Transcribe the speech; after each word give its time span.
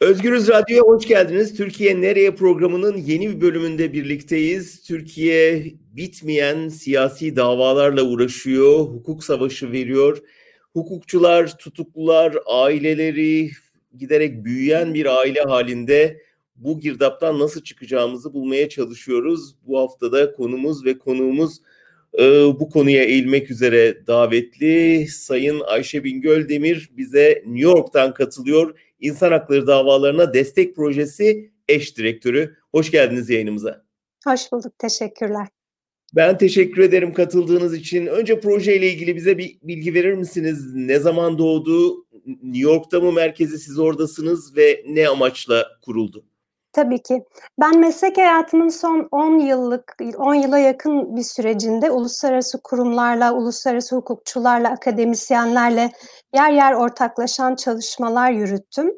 Özgürüz 0.00 0.48
Radyo'ya 0.48 0.82
hoş 0.82 1.06
geldiniz. 1.06 1.56
Türkiye 1.56 2.00
Nereye 2.00 2.34
programının 2.34 2.96
yeni 2.96 3.30
bir 3.30 3.40
bölümünde 3.40 3.92
birlikteyiz. 3.92 4.82
Türkiye 4.82 5.64
bitmeyen 5.92 6.68
siyasi 6.68 7.36
davalarla 7.36 8.02
uğraşıyor, 8.02 8.78
hukuk 8.78 9.24
savaşı 9.24 9.72
veriyor. 9.72 10.18
Hukukçular, 10.72 11.58
tutuklular, 11.58 12.36
aileleri 12.46 13.50
giderek 13.98 14.44
büyüyen 14.44 14.94
bir 14.94 15.18
aile 15.18 15.40
halinde 15.40 16.22
bu 16.56 16.80
girdaptan 16.80 17.38
nasıl 17.38 17.62
çıkacağımızı 17.62 18.34
bulmaya 18.34 18.68
çalışıyoruz. 18.68 19.54
Bu 19.66 19.78
haftada 19.78 20.32
konumuz 20.32 20.84
ve 20.84 20.98
konuğumuz 20.98 21.58
e, 22.18 22.22
bu 22.60 22.68
konuya 22.68 23.04
eğilmek 23.04 23.50
üzere 23.50 24.06
davetli 24.06 25.08
Sayın 25.08 25.60
Ayşe 25.60 26.04
Bingöl 26.04 26.48
Demir 26.48 26.90
bize 26.96 27.42
New 27.46 27.60
York'tan 27.60 28.14
katılıyor 28.14 28.78
İnsan 29.00 29.32
Hakları 29.32 29.66
Davalarına 29.66 30.34
Destek 30.34 30.76
Projesi 30.76 31.50
eş 31.68 31.96
direktörü. 31.96 32.56
Hoş 32.72 32.90
geldiniz 32.90 33.30
yayınımıza. 33.30 33.84
Hoş 34.26 34.52
bulduk, 34.52 34.78
teşekkürler. 34.78 35.46
Ben 36.16 36.38
teşekkür 36.38 36.82
ederim 36.82 37.14
katıldığınız 37.14 37.74
için. 37.74 38.06
Önce 38.06 38.40
projeyle 38.40 38.92
ilgili 38.92 39.16
bize 39.16 39.38
bir 39.38 39.58
bilgi 39.62 39.94
verir 39.94 40.14
misiniz? 40.14 40.74
Ne 40.74 40.98
zaman 40.98 41.38
doğdu? 41.38 42.06
New 42.26 42.60
York'ta 42.60 43.00
mı 43.00 43.12
merkezi 43.12 43.58
siz 43.58 43.78
oradasınız 43.78 44.56
ve 44.56 44.84
ne 44.88 45.08
amaçla 45.08 45.66
kuruldu? 45.82 46.24
Tabii 46.72 47.02
ki. 47.02 47.24
Ben 47.60 47.78
meslek 47.78 48.16
hayatımın 48.18 48.68
son 48.68 49.08
10 49.10 49.38
yıllık, 49.38 49.96
10 50.18 50.34
yıla 50.34 50.58
yakın 50.58 51.16
bir 51.16 51.22
sürecinde 51.22 51.90
uluslararası 51.90 52.62
kurumlarla, 52.62 53.34
uluslararası 53.34 53.96
hukukçularla, 53.96 54.68
akademisyenlerle 54.68 55.92
yer 56.34 56.50
yer 56.52 56.72
ortaklaşan 56.72 57.54
çalışmalar 57.54 58.30
yürüttüm. 58.30 58.92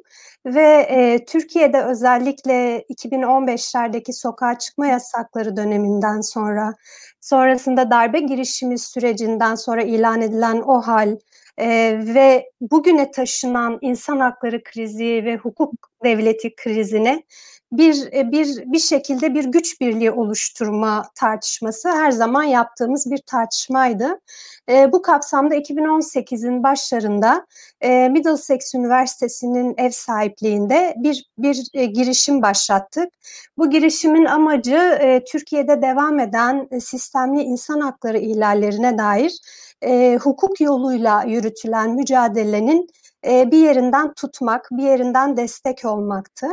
Ve 0.47 0.87
e, 0.91 1.25
Türkiye'de 1.25 1.83
özellikle 1.85 2.85
2015'lerdeki 2.91 4.13
sokağa 4.13 4.59
çıkma 4.59 4.87
yasakları 4.87 5.57
döneminden 5.57 6.21
sonra, 6.21 6.75
sonrasında 7.21 7.91
darbe 7.91 8.21
girişimi 8.21 8.79
sürecinden 8.79 9.55
sonra 9.55 9.83
ilan 9.83 10.23
edilen 10.23 10.61
o 10.61 10.81
hal 10.81 11.17
e, 11.59 11.67
ve 12.15 12.51
bugüne 12.61 13.11
taşınan 13.11 13.79
insan 13.81 14.21
hakları 14.21 14.63
krizi 14.65 15.23
ve 15.25 15.37
hukuk 15.37 15.73
devleti 16.05 16.57
krizine 16.57 17.23
bir 17.73 18.13
e, 18.13 18.33
bir 18.33 18.73
bir 18.73 18.79
şekilde 18.79 19.35
bir 19.35 19.45
güç 19.45 19.81
birliği 19.81 20.11
oluşturma 20.11 21.09
tartışması 21.15 21.89
her 21.89 22.11
zaman 22.11 22.43
yaptığımız 22.43 23.11
bir 23.11 23.19
tartışmaydı. 23.19 24.21
E, 24.69 24.93
bu 24.93 25.03
kapsamda 25.03 25.57
2018'in 25.57 26.63
başlarında 26.63 27.47
e, 27.81 28.09
Middlesex 28.09 28.75
Üniversitesi'nin 28.75 29.75
ev 29.77 29.91
sahipliğinde 29.91 30.95
bir 30.97 31.25
bir 31.39 31.67
e, 31.75 31.85
girişim 31.85 32.43
başlattık. 32.43 33.09
Bu 33.59 33.71
girişimin 33.71 34.25
amacı 34.25 34.99
e, 35.01 35.25
Türkiye'de 35.25 35.83
devam 35.83 36.21
eden 36.21 36.69
e, 36.71 36.81
sistemli 36.81 37.43
insan 37.43 37.81
hakları 37.81 38.19
ihlallerine 38.19 38.99
dair 38.99 39.41
e, 39.83 40.19
hukuk 40.23 40.61
yoluyla 40.61 41.23
yürütülen 41.23 41.91
mücadelenin 41.91 42.89
e, 43.27 43.51
bir 43.51 43.59
yerinden 43.59 44.13
tutmak, 44.15 44.69
bir 44.71 44.83
yerinden 44.83 45.37
destek 45.37 45.85
olmaktı 45.85 46.47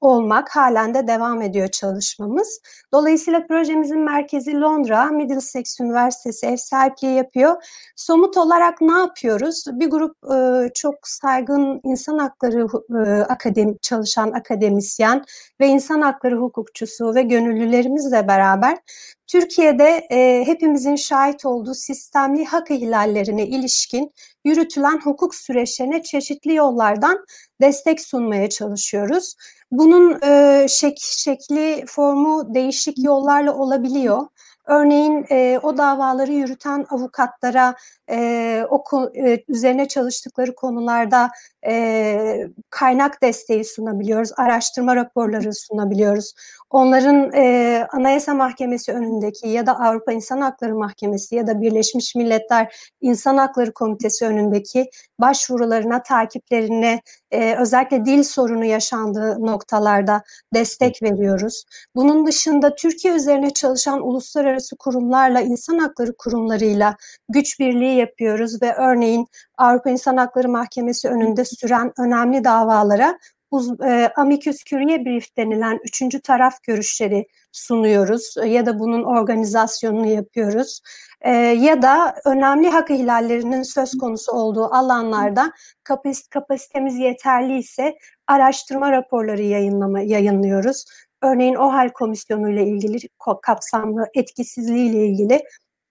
olmak 0.00 0.56
halen 0.56 0.94
de 0.94 1.06
devam 1.06 1.42
ediyor 1.42 1.68
çalışmamız. 1.68 2.60
Dolayısıyla 2.92 3.46
projemizin 3.46 3.98
merkezi 3.98 4.60
Londra, 4.60 5.04
Middlesex 5.04 5.80
Üniversitesi 5.80 6.46
ev 6.46 6.56
sahipliği 6.56 7.14
yapıyor. 7.16 7.64
Somut 7.96 8.36
olarak 8.36 8.80
ne 8.80 8.98
yapıyoruz? 8.98 9.64
Bir 9.72 9.90
grup 9.90 10.16
e, 10.34 10.68
çok 10.74 10.94
saygın 11.02 11.80
insan 11.84 12.18
hakları 12.18 12.66
e, 13.06 13.22
akademi 13.22 13.78
çalışan 13.78 14.30
akademisyen 14.32 15.24
ve 15.60 15.66
insan 15.66 16.00
hakları 16.00 16.36
hukukçusu 16.36 17.14
ve 17.14 17.22
gönüllülerimizle 17.22 18.28
beraber 18.28 18.78
Türkiye'de 19.26 20.06
e, 20.10 20.44
hepimizin 20.46 20.96
şahit 20.96 21.44
olduğu 21.44 21.74
sistemli 21.74 22.44
hak 22.44 22.70
ihlallerine 22.70 23.46
ilişkin 23.46 24.12
yürütülen 24.44 25.00
hukuk 25.00 25.34
süreçlerine 25.34 26.02
çeşitli 26.02 26.54
yollardan 26.54 27.24
destek 27.60 28.00
sunmaya 28.00 28.48
çalışıyoruz. 28.50 29.34
Bunun 29.70 30.22
e, 30.22 30.66
şek 30.68 30.98
şekli, 31.00 31.84
formu 31.86 32.54
değişik 32.54 33.04
yollarla 33.04 33.54
olabiliyor. 33.54 34.26
Örneğin 34.66 35.26
e, 35.30 35.60
o 35.62 35.76
davaları 35.76 36.32
yürüten 36.32 36.86
avukatlara 36.90 37.74
e, 38.10 38.66
o 38.70 38.84
e, 39.14 39.44
üzerine 39.48 39.88
çalıştıkları 39.88 40.54
konularda 40.54 41.30
e, 41.66 42.46
kaynak 42.70 43.22
desteği 43.22 43.64
sunabiliyoruz, 43.64 44.30
araştırma 44.36 44.96
raporları 44.96 45.54
sunabiliyoruz. 45.54 46.34
Onların 46.74 47.32
e, 47.32 47.86
Anayasa 47.92 48.34
Mahkemesi 48.34 48.92
önündeki 48.92 49.48
ya 49.48 49.66
da 49.66 49.80
Avrupa 49.80 50.12
İnsan 50.12 50.40
Hakları 50.40 50.74
Mahkemesi 50.74 51.34
ya 51.34 51.46
da 51.46 51.60
Birleşmiş 51.60 52.14
Milletler 52.14 52.76
İnsan 53.00 53.36
Hakları 53.36 53.72
Komitesi 53.72 54.26
önündeki 54.26 54.90
başvurularına, 55.20 56.02
takiplerine, 56.02 57.00
e, 57.30 57.54
özellikle 57.56 58.04
dil 58.04 58.22
sorunu 58.22 58.64
yaşandığı 58.64 59.46
noktalarda 59.46 60.22
destek 60.54 61.02
veriyoruz. 61.02 61.64
Bunun 61.96 62.26
dışında 62.26 62.74
Türkiye 62.74 63.14
üzerine 63.14 63.50
çalışan 63.50 64.06
uluslararası 64.06 64.76
kurumlarla, 64.76 65.40
insan 65.40 65.78
hakları 65.78 66.16
kurumlarıyla 66.18 66.96
güç 67.28 67.60
birliği 67.60 67.96
yapıyoruz 67.96 68.62
ve 68.62 68.74
örneğin 68.74 69.26
Avrupa 69.58 69.90
İnsan 69.90 70.16
Hakları 70.16 70.48
Mahkemesi 70.48 71.08
önünde 71.08 71.44
süren 71.44 71.92
önemli 71.98 72.44
davalara 72.44 73.18
uz, 73.54 73.80
e, 73.80 74.12
amicus 74.16 74.64
curiae 74.64 75.04
brief 75.04 75.36
denilen 75.36 75.80
üçüncü 75.84 76.20
taraf 76.20 76.62
görüşleri 76.62 77.26
sunuyoruz 77.52 78.34
e, 78.42 78.46
ya 78.46 78.66
da 78.66 78.78
bunun 78.78 79.02
organizasyonunu 79.02 80.06
yapıyoruz. 80.06 80.80
E, 81.20 81.30
ya 81.36 81.82
da 81.82 82.14
önemli 82.24 82.68
hak 82.68 82.90
ihlallerinin 82.90 83.62
söz 83.62 83.98
konusu 83.98 84.32
olduğu 84.32 84.74
alanlarda 84.74 85.52
kapasite, 85.84 86.28
kapasitemiz 86.30 86.98
yeterli 86.98 87.58
ise 87.58 87.94
araştırma 88.26 88.92
raporları 88.92 89.42
yayınlama, 89.42 90.00
yayınlıyoruz. 90.00 90.84
Örneğin 91.22 91.54
OHAL 91.54 91.88
komisyonu 91.88 92.50
ile 92.50 92.66
ilgili 92.66 92.98
kapsamlı 93.42 94.06
etkisizliği 94.14 94.90
ile 94.90 95.06
ilgili 95.06 95.42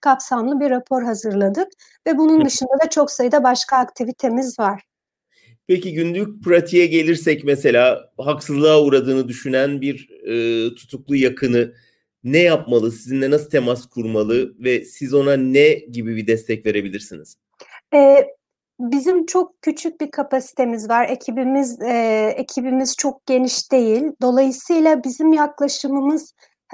kapsamlı 0.01 0.59
bir 0.59 0.69
rapor 0.69 1.03
hazırladık 1.03 1.67
ve 2.07 2.17
bunun 2.17 2.45
dışında 2.45 2.79
da 2.83 2.89
çok 2.89 3.11
sayıda 3.11 3.43
başka 3.43 3.77
aktivitemiz 3.77 4.59
var. 4.59 4.92
Peki 5.67 5.93
günlük 5.93 6.43
pratiğe 6.43 6.85
gelirsek 6.85 7.43
mesela 7.43 8.11
haksızlığa 8.17 8.81
uğradığını 8.81 9.27
düşünen 9.27 9.81
bir 9.81 10.09
e, 10.27 10.75
tutuklu 10.75 11.15
yakını 11.15 11.73
ne 12.23 12.39
yapmalı? 12.39 12.91
Sizinle 12.91 13.31
nasıl 13.31 13.49
temas 13.49 13.85
kurmalı 13.85 14.53
ve 14.59 14.85
siz 14.85 15.13
ona 15.13 15.37
ne 15.37 15.73
gibi 15.73 16.15
bir 16.15 16.27
destek 16.27 16.65
verebilirsiniz? 16.65 17.37
Ee, 17.93 18.27
bizim 18.79 19.25
çok 19.25 19.61
küçük 19.61 20.01
bir 20.01 20.11
kapasitemiz 20.11 20.89
var. 20.89 21.09
Ekibimiz 21.09 21.81
e, 21.81 22.33
ekibimiz 22.37 22.95
çok 22.97 23.25
geniş 23.25 23.71
değil. 23.71 24.03
Dolayısıyla 24.21 25.03
bizim 25.03 25.33
yaklaşımımız 25.33 26.33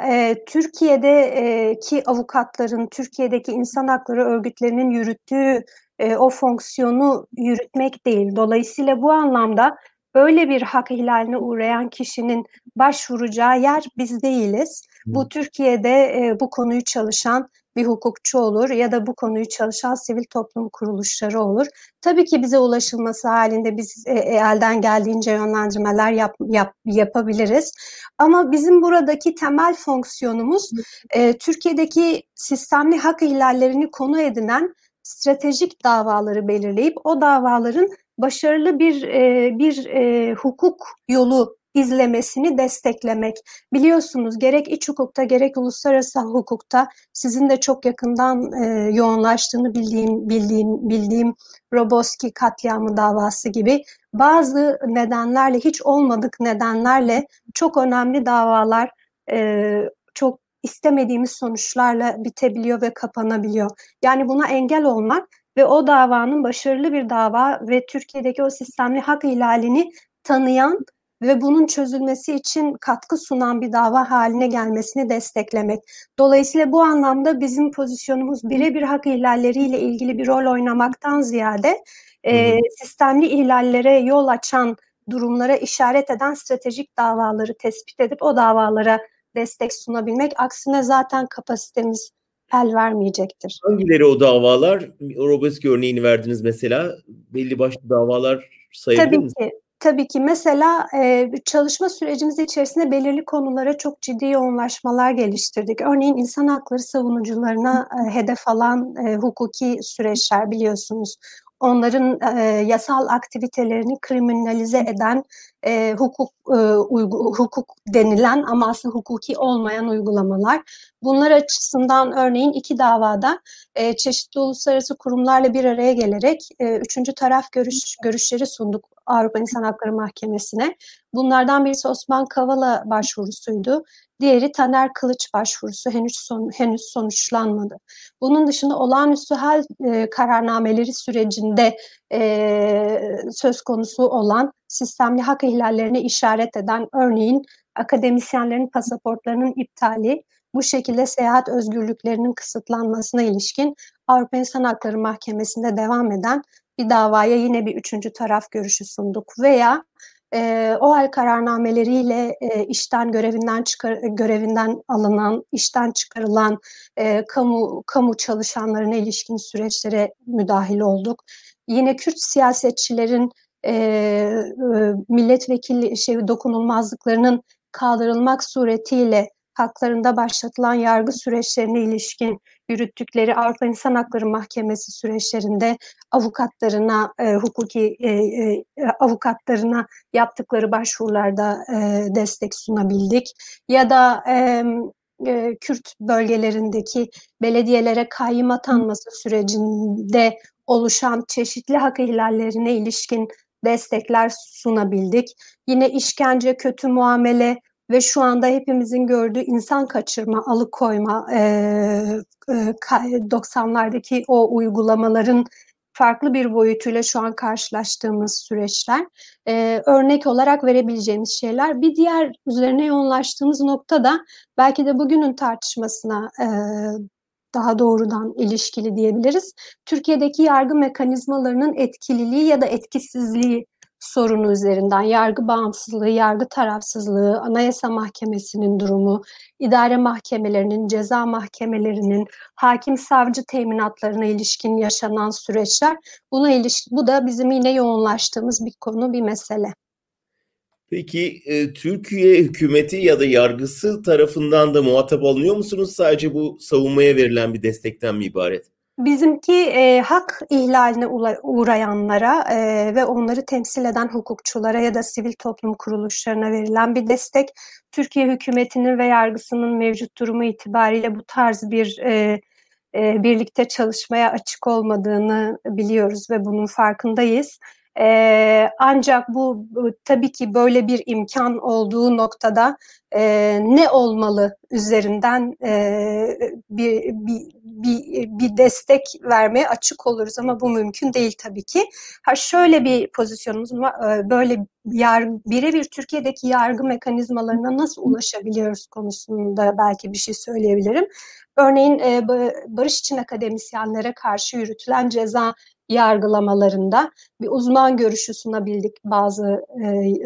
e, 0.10 0.36
Türkiye'deki 0.48 2.04
avukatların, 2.06 2.88
Türkiye'deki 2.92 3.52
insan 3.52 3.88
hakları 3.88 4.26
örgütlerinin 4.26 4.90
yürüttüğü 4.90 5.64
e, 6.00 6.16
o 6.16 6.30
fonksiyonu 6.30 7.28
yürütmek 7.38 8.06
değil. 8.06 8.36
Dolayısıyla 8.36 9.02
bu 9.02 9.12
anlamda 9.12 9.76
böyle 10.16 10.50
bir 10.50 10.62
hak 10.62 10.92
ihlaline 10.92 11.38
uğrayan 11.38 11.90
kişinin 11.90 12.46
başvuracağı 12.76 13.62
yer 13.62 13.84
biz 13.98 14.22
değiliz. 14.22 14.84
Bu 15.06 15.30
Türkiye'de 15.30 15.90
e, 15.90 16.40
bu 16.40 16.50
konuyu 16.50 16.84
çalışan 16.84 17.50
bir 17.76 17.86
hukukçu 17.86 18.40
olur 18.40 18.70
ya 18.70 18.92
da 18.92 19.08
bu 19.08 19.16
konuyu 19.16 19.50
çalışan 19.50 19.96
sivil 19.96 20.24
toplum 20.24 20.70
kuruluşları 20.70 21.42
olur. 21.42 21.68
Tabii 22.02 22.26
ki 22.26 22.42
bize 22.42 22.60
ulaşılması 22.60 23.28
halinde 23.28 23.78
biz 23.78 24.04
e, 24.08 24.14
elden 24.14 24.82
geldiğince 24.82 25.32
yönlendirmeler 25.32 26.12
yap, 26.12 26.36
yap, 26.40 26.74
yapabiliriz. 26.86 27.74
Ama 28.18 28.52
bizim 28.52 28.82
buradaki 28.82 29.36
temel 29.36 29.74
fonksiyonumuz 29.74 30.72
e, 31.10 31.38
Türkiye'deki 31.38 32.24
sistemli 32.36 32.98
hak 32.98 33.22
ihlallerini 33.22 33.92
konu 33.92 34.22
edinen 34.22 34.76
stratejik 35.10 35.84
davaları 35.86 36.48
belirleyip 36.48 36.98
o 37.04 37.22
davaların 37.22 37.90
başarılı 38.18 38.80
bir 38.80 39.04
e, 39.04 39.52
bir 39.60 39.86
e, 39.86 40.34
hukuk 40.34 40.88
yolu 41.08 41.58
izlemesini 41.74 42.58
desteklemek. 42.58 43.36
Biliyorsunuz 43.74 44.40
gerek 44.40 44.68
iç 44.68 44.90
hukukta 44.90 45.24
gerek 45.24 45.58
uluslararası 45.58 46.20
hukukta 46.20 46.88
sizin 47.14 47.50
de 47.50 47.60
çok 47.60 47.86
yakından 47.86 48.52
e, 48.64 48.90
yoğunlaştığını 48.94 49.74
bildiğim 49.74 50.30
bildiğim 50.30 50.90
bildiğim 50.90 51.36
Roboski 51.74 52.34
katliamı 52.34 52.98
davası 52.98 53.50
gibi 53.50 53.84
bazı 54.14 54.80
nedenlerle 54.88 55.60
hiç 55.60 55.82
olmadık 55.82 56.38
nedenlerle 56.40 57.28
çok 57.54 57.78
önemli 57.78 58.26
davalar 58.26 58.90
e, 59.32 59.82
çok 60.14 60.40
istemediğimiz 60.64 61.32
sonuçlarla 61.32 62.16
bitebiliyor 62.24 62.82
ve 62.82 62.94
kapanabiliyor. 62.94 63.70
Yani 64.04 64.28
buna 64.28 64.48
engel 64.48 64.84
olmak 64.84 65.28
ve 65.58 65.66
o 65.66 65.88
davanın 65.88 66.44
başarılı 66.44 66.94
bir 66.94 67.10
dava 67.10 67.60
ve 67.70 67.86
Türkiye'deki 67.86 68.44
o 68.44 68.50
sistemli 68.50 69.00
hak 69.00 69.24
ihlalini 69.24 69.92
tanıyan 70.24 70.80
ve 71.22 71.42
bunun 71.42 71.66
çözülmesi 71.66 72.36
için 72.36 72.74
katkı 72.74 73.18
sunan 73.18 73.62
bir 73.62 73.72
dava 73.72 74.12
haline 74.12 74.48
gelmesini 74.48 75.10
desteklemek. 75.10 75.80
Dolayısıyla 76.20 76.72
bu 76.72 76.82
anlamda 76.82 77.40
bizim 77.40 77.72
pozisyonumuz 77.72 78.44
birebir 78.44 78.82
hak 78.82 79.08
ihlalleriyle 79.08 79.80
ilgili 79.80 80.18
bir 80.18 80.28
rol 80.28 80.52
oynamaktan 80.52 81.22
ziyade 81.22 81.84
e, 82.24 82.58
sistemli 82.80 83.28
ihlallere 83.28 84.00
yol 84.00 84.28
açan 84.28 84.78
durumlara 85.10 85.56
işaret 85.56 86.10
eden 86.10 86.34
stratejik 86.34 86.98
davaları 86.98 87.58
tespit 87.58 88.00
edip 88.00 88.24
o 88.24 88.36
davalara 88.36 89.00
destek 89.40 89.74
sunabilmek. 89.74 90.32
Aksine 90.38 90.84
zaten 90.84 91.28
kapasitemiz 91.28 92.12
el 92.54 92.74
vermeyecektir. 92.74 93.60
Hangileri 93.64 94.06
o 94.06 94.20
davalar? 94.20 94.90
Robeski 95.02 95.70
örneğini 95.70 96.04
verdiniz 96.04 96.42
mesela. 96.42 96.92
Belli 97.08 97.60
başlı 97.60 97.90
davalar 97.90 98.50
sayabilir 98.74 99.06
Tabii 99.06 99.18
misiniz? 99.18 99.50
ki. 99.50 99.60
Tabii 99.80 100.08
ki 100.08 100.20
mesela 100.20 100.88
e, 100.96 101.32
çalışma 101.46 101.90
sürecimiz 101.90 102.40
içerisinde 102.40 102.92
belirli 102.92 103.26
konulara 103.26 103.78
çok 103.78 104.02
ciddi 104.02 104.26
yoğunlaşmalar 104.26 105.12
geliştirdik. 105.12 105.82
Örneğin 105.82 106.18
insan 106.18 106.48
hakları 106.48 106.80
savunucularına 106.80 107.90
e, 108.00 108.16
hedef 108.16 108.48
alan 108.48 108.96
e, 108.96 109.16
hukuki 109.16 109.78
süreçler 109.82 110.52
biliyorsunuz 110.52 111.18
onların 111.60 112.20
e, 112.38 112.42
yasal 112.44 113.08
aktivitelerini 113.08 113.98
kriminalize 114.02 114.80
eden 114.80 115.24
e, 115.66 115.96
hukuk 115.98 116.32
e, 116.48 116.58
uygu, 116.76 117.34
hukuk 117.38 117.76
denilen 117.88 118.44
ama 118.44 118.70
aslında 118.70 118.96
hukuki 118.96 119.38
olmayan 119.38 119.88
uygulamalar. 119.88 120.62
Bunlar 121.04 121.32
açısından 121.32 122.12
örneğin 122.12 122.52
iki 122.52 122.78
davada 122.78 123.40
e, 123.76 123.96
çeşitli 123.98 124.40
uluslararası 124.40 124.98
kurumlarla 124.98 125.54
bir 125.54 125.66
araya 125.66 125.94
gelerek 125.94 126.50
e, 126.60 126.78
üçüncü 126.78 127.14
taraf 127.14 127.52
görüş 127.52 127.96
görüşleri 128.04 128.48
sunduk 128.48 128.90
Avrupa 129.06 129.40
İnsan 129.40 129.64
Hakları 129.64 129.94
Mahkemesi'ne. 129.94 130.76
Bunlardan 131.14 131.66
birisi 131.66 131.88
Osman 131.88 132.26
Kavala 132.26 132.84
başvurusuydu. 132.86 133.84
Diğeri 134.22 134.52
Taner 134.52 134.94
Kılıç 134.94 135.34
başvurusu 135.34 135.90
henüz 135.90 136.16
son, 136.16 136.50
henüz 136.58 136.82
sonuçlanmadı. 136.82 137.78
Bunun 138.22 138.48
dışında 138.48 138.78
olağanüstü 138.78 139.36
hal 139.36 139.64
e, 139.86 140.10
kararnameleri 140.10 140.94
sürecinde 140.94 141.78
e, 142.14 143.02
söz 143.32 143.62
konusu 143.62 144.04
olan 144.04 144.54
sistemli 144.70 145.22
hak 145.22 145.44
ihlallerine 145.44 146.02
işaret 146.02 146.58
eden 146.58 146.88
örneğin 146.94 147.42
akademisyenlerin 147.76 148.68
pasaportlarının 148.68 149.54
iptali, 149.56 150.24
bu 150.54 150.64
şekilde 150.64 151.06
seyahat 151.06 151.50
özgürlüklerinin 151.50 152.34
kısıtlanmasına 152.34 153.22
ilişkin 153.22 153.76
Avrupa 154.08 154.38
İnsan 154.38 154.64
Hakları 154.64 154.98
Mahkemesi'nde 154.98 155.78
devam 155.78 156.12
eden 156.12 156.42
bir 156.80 156.90
davaya 156.90 157.36
yine 157.36 157.66
bir 157.66 157.76
üçüncü 157.76 158.14
taraf 158.14 158.52
görüşü 158.52 158.86
sunduk 158.86 159.34
veya 159.40 159.84
e, 160.34 160.76
o 160.80 160.96
hal 160.96 161.12
kararnameleriyle 161.12 162.38
e, 162.42 162.66
işten 162.66 163.12
görevinden 163.12 163.64
çıkar 163.64 163.94
görevinden 164.04 164.82
alınan, 164.88 165.44
işten 165.52 165.92
çıkarılan 165.92 166.60
e, 166.98 167.26
kamu 167.26 167.84
kamu 167.88 168.18
çalışanlarına 168.18 168.96
ilişkin 168.96 169.38
süreçlere 169.38 170.14
müdahil 170.28 170.80
olduk. 170.80 171.24
Yine 171.68 171.96
Kürt 171.96 172.20
siyasetçilerin 172.20 173.32
e, 173.64 173.74
e, 173.74 174.54
milletvekili 175.10 175.98
şey 175.98 176.28
dokunulmazlıklarının 176.28 177.42
kaldırılmak 177.72 178.44
suretiyle 178.44 179.30
haklarında 179.54 180.18
başlatılan 180.18 180.74
yargı 180.74 181.12
süreçlerine 181.12 181.82
ilişkin 181.82 182.40
yürüttükleri 182.70 183.36
Avrupa 183.36 183.66
İnsan 183.66 183.96
Hakları 183.96 184.26
Mahkemesi 184.26 184.92
süreçlerinde 184.92 185.78
avukatlarına, 186.12 187.14
e, 187.20 187.34
hukuki 187.34 187.98
e, 188.00 188.10
e, 188.10 188.64
avukatlarına 189.00 189.86
yaptıkları 190.14 190.72
başvurularda 190.72 191.58
e, 191.74 192.08
destek 192.16 192.56
sunabildik. 192.56 193.34
Ya 193.70 193.90
da 193.90 194.24
e, 194.30 194.64
Kürt 195.62 195.94
bölgelerindeki 196.02 197.10
belediyelere 197.42 198.10
kayyım 198.10 198.52
atanması 198.52 199.10
sürecinde 199.12 200.38
oluşan 200.68 201.24
çeşitli 201.28 201.78
hak 201.78 202.00
ihlallerine 202.00 202.74
ilişkin 202.74 203.28
destekler 203.66 204.32
sunabildik. 204.38 205.28
Yine 205.68 205.90
işkence, 205.90 206.58
kötü 206.58 206.88
muamele 206.88 207.58
ve 207.92 208.02
şu 208.02 208.22
anda 208.22 208.48
hepimizin 208.48 209.08
gördüğü 209.08 209.40
insan 209.40 209.88
kaçırma, 209.88 210.44
alıkoyma, 210.48 211.28
e, 211.34 211.40
e, 212.50 212.76
90'lardaki 213.32 214.24
o 214.28 214.56
uygulamaların 214.56 215.46
farklı 215.94 216.34
bir 216.34 216.54
boyutuyla 216.54 217.04
şu 217.04 217.20
an 217.20 217.36
karşılaştığımız 217.36 218.40
süreçler. 218.48 219.06
Örnek 219.86 220.28
olarak 220.28 220.64
verebileceğimiz 220.64 221.38
şeyler. 221.40 221.82
Bir 221.82 221.96
diğer 221.96 222.32
üzerine 222.48 222.86
yoğunlaştığımız 222.86 223.62
nokta 223.62 224.04
da 224.04 224.20
belki 224.58 224.86
de 224.86 225.00
bugünün 225.00 225.34
tartışmasına 225.34 226.30
daha 227.54 227.80
doğrudan 227.80 228.34
ilişkili 228.38 228.96
diyebiliriz. 228.96 229.54
Türkiye'deki 229.86 230.42
yargı 230.42 230.76
mekanizmalarının 230.76 231.74
etkililiği 231.74 232.46
ya 232.46 232.62
da 232.62 232.66
etkisizliği 232.66 233.66
sorunu 234.00 234.52
üzerinden 234.52 235.02
yargı 235.02 235.48
bağımsızlığı, 235.48 236.10
yargı 236.10 236.48
tarafsızlığı, 236.50 237.40
Anayasa 237.42 237.90
Mahkemesi'nin 237.90 238.80
durumu, 238.80 239.22
idare 239.60 239.98
mahkemelerinin, 239.98 240.88
ceza 240.88 241.26
mahkemelerinin, 241.26 242.28
hakim 242.56 242.98
savcı 242.98 243.44
teminatlarına 243.48 244.26
ilişkin 244.26 244.78
yaşanan 244.78 245.30
süreçler 245.30 245.98
buna 246.32 246.52
ilişkin 246.52 246.98
bu 246.98 247.08
da 247.08 247.26
bizim 247.28 247.52
yine 247.52 247.72
yoğunlaştığımız 247.72 248.66
bir 248.66 248.74
konu, 248.82 249.14
bir 249.14 249.22
mesele. 249.22 249.74
Peki 250.90 251.42
e, 251.46 251.74
Türkiye 251.74 252.38
hükümeti 252.38 252.98
ya 252.98 253.20
da 253.20 253.26
yargısı 253.26 254.02
tarafından 254.02 254.74
da 254.74 254.84
muhatap 254.84 255.24
alınıyor 255.24 255.56
musunuz? 255.56 255.96
Sadece 255.96 256.34
bu 256.34 256.58
savunmaya 256.60 257.16
verilen 257.16 257.54
bir 257.54 257.64
destekten 257.64 258.16
mi 258.16 258.26
ibaret? 258.26 258.66
Bizimki 259.00 259.54
e, 259.54 260.02
hak 260.02 260.42
ihlaline 260.50 261.08
uğrayanlara 261.44 262.54
e, 262.54 262.96
ve 262.96 263.06
onları 263.06 263.46
temsil 263.46 263.86
eden 263.86 264.08
hukukçulara 264.08 264.80
ya 264.80 264.94
da 264.94 265.04
sivil 265.04 265.34
toplum 265.34 265.74
kuruluşlarına 265.74 266.52
verilen 266.52 266.96
bir 266.96 267.08
destek. 267.08 267.50
Türkiye 267.92 268.28
hükümetinin 268.28 268.98
ve 268.98 269.06
yargısının 269.06 269.78
mevcut 269.78 270.18
durumu 270.18 270.44
itibariyle 270.44 271.16
bu 271.16 271.24
tarz 271.28 271.72
bir 271.72 272.00
e, 272.00 272.42
e, 272.96 273.24
birlikte 273.24 273.68
çalışmaya 273.68 274.32
açık 274.32 274.68
olmadığını 274.68 275.60
biliyoruz 275.66 276.30
ve 276.32 276.46
bunun 276.46 276.66
farkındayız. 276.66 277.60
E, 278.00 278.70
ancak 278.80 279.30
bu, 279.30 279.68
tabii 280.06 280.32
ki 280.32 280.54
böyle 280.54 280.88
bir 280.88 281.04
imkan 281.06 281.58
olduğu 281.58 282.18
noktada 282.18 282.78
e, 283.12 283.22
ne 283.64 283.90
olmalı 283.90 284.58
üzerinden 284.72 285.56
e, 285.64 286.38
bir, 286.70 287.04
bir, 287.04 287.42
bir, 287.64 288.28
bir 288.40 288.58
destek 288.58 289.02
vermeye 289.24 289.68
açık 289.68 290.08
oluruz 290.08 290.40
ama 290.40 290.60
bu 290.60 290.70
mümkün 290.70 291.14
değil 291.14 291.36
tabii 291.38 291.64
ki. 291.64 291.86
Ha 292.26 292.36
şöyle 292.36 292.84
bir 292.84 293.12
pozisyonumuz 293.12 293.74
var, 293.74 294.30
böyle 294.30 294.66
birebir 294.86 295.84
Türkiye'deki 295.84 296.48
yargı 296.48 296.84
mekanizmalarına 296.84 297.78
nasıl 297.78 298.02
ulaşabiliyoruz 298.02 298.88
konusunda 298.88 299.78
belki 299.78 300.14
bir 300.14 300.18
şey 300.18 300.34
söyleyebilirim. 300.34 301.08
Örneğin 301.58 302.00
barış 302.68 303.00
için 303.00 303.18
akademisyenlere 303.18 304.14
karşı 304.14 304.58
yürütülen 304.58 305.10
ceza 305.10 305.54
yargılamalarında 305.90 307.12
bir 307.42 307.48
uzman 307.52 307.98
görüşü 307.98 308.34
sunabildik 308.34 308.98
bazı 309.04 309.66
e, 309.84 309.86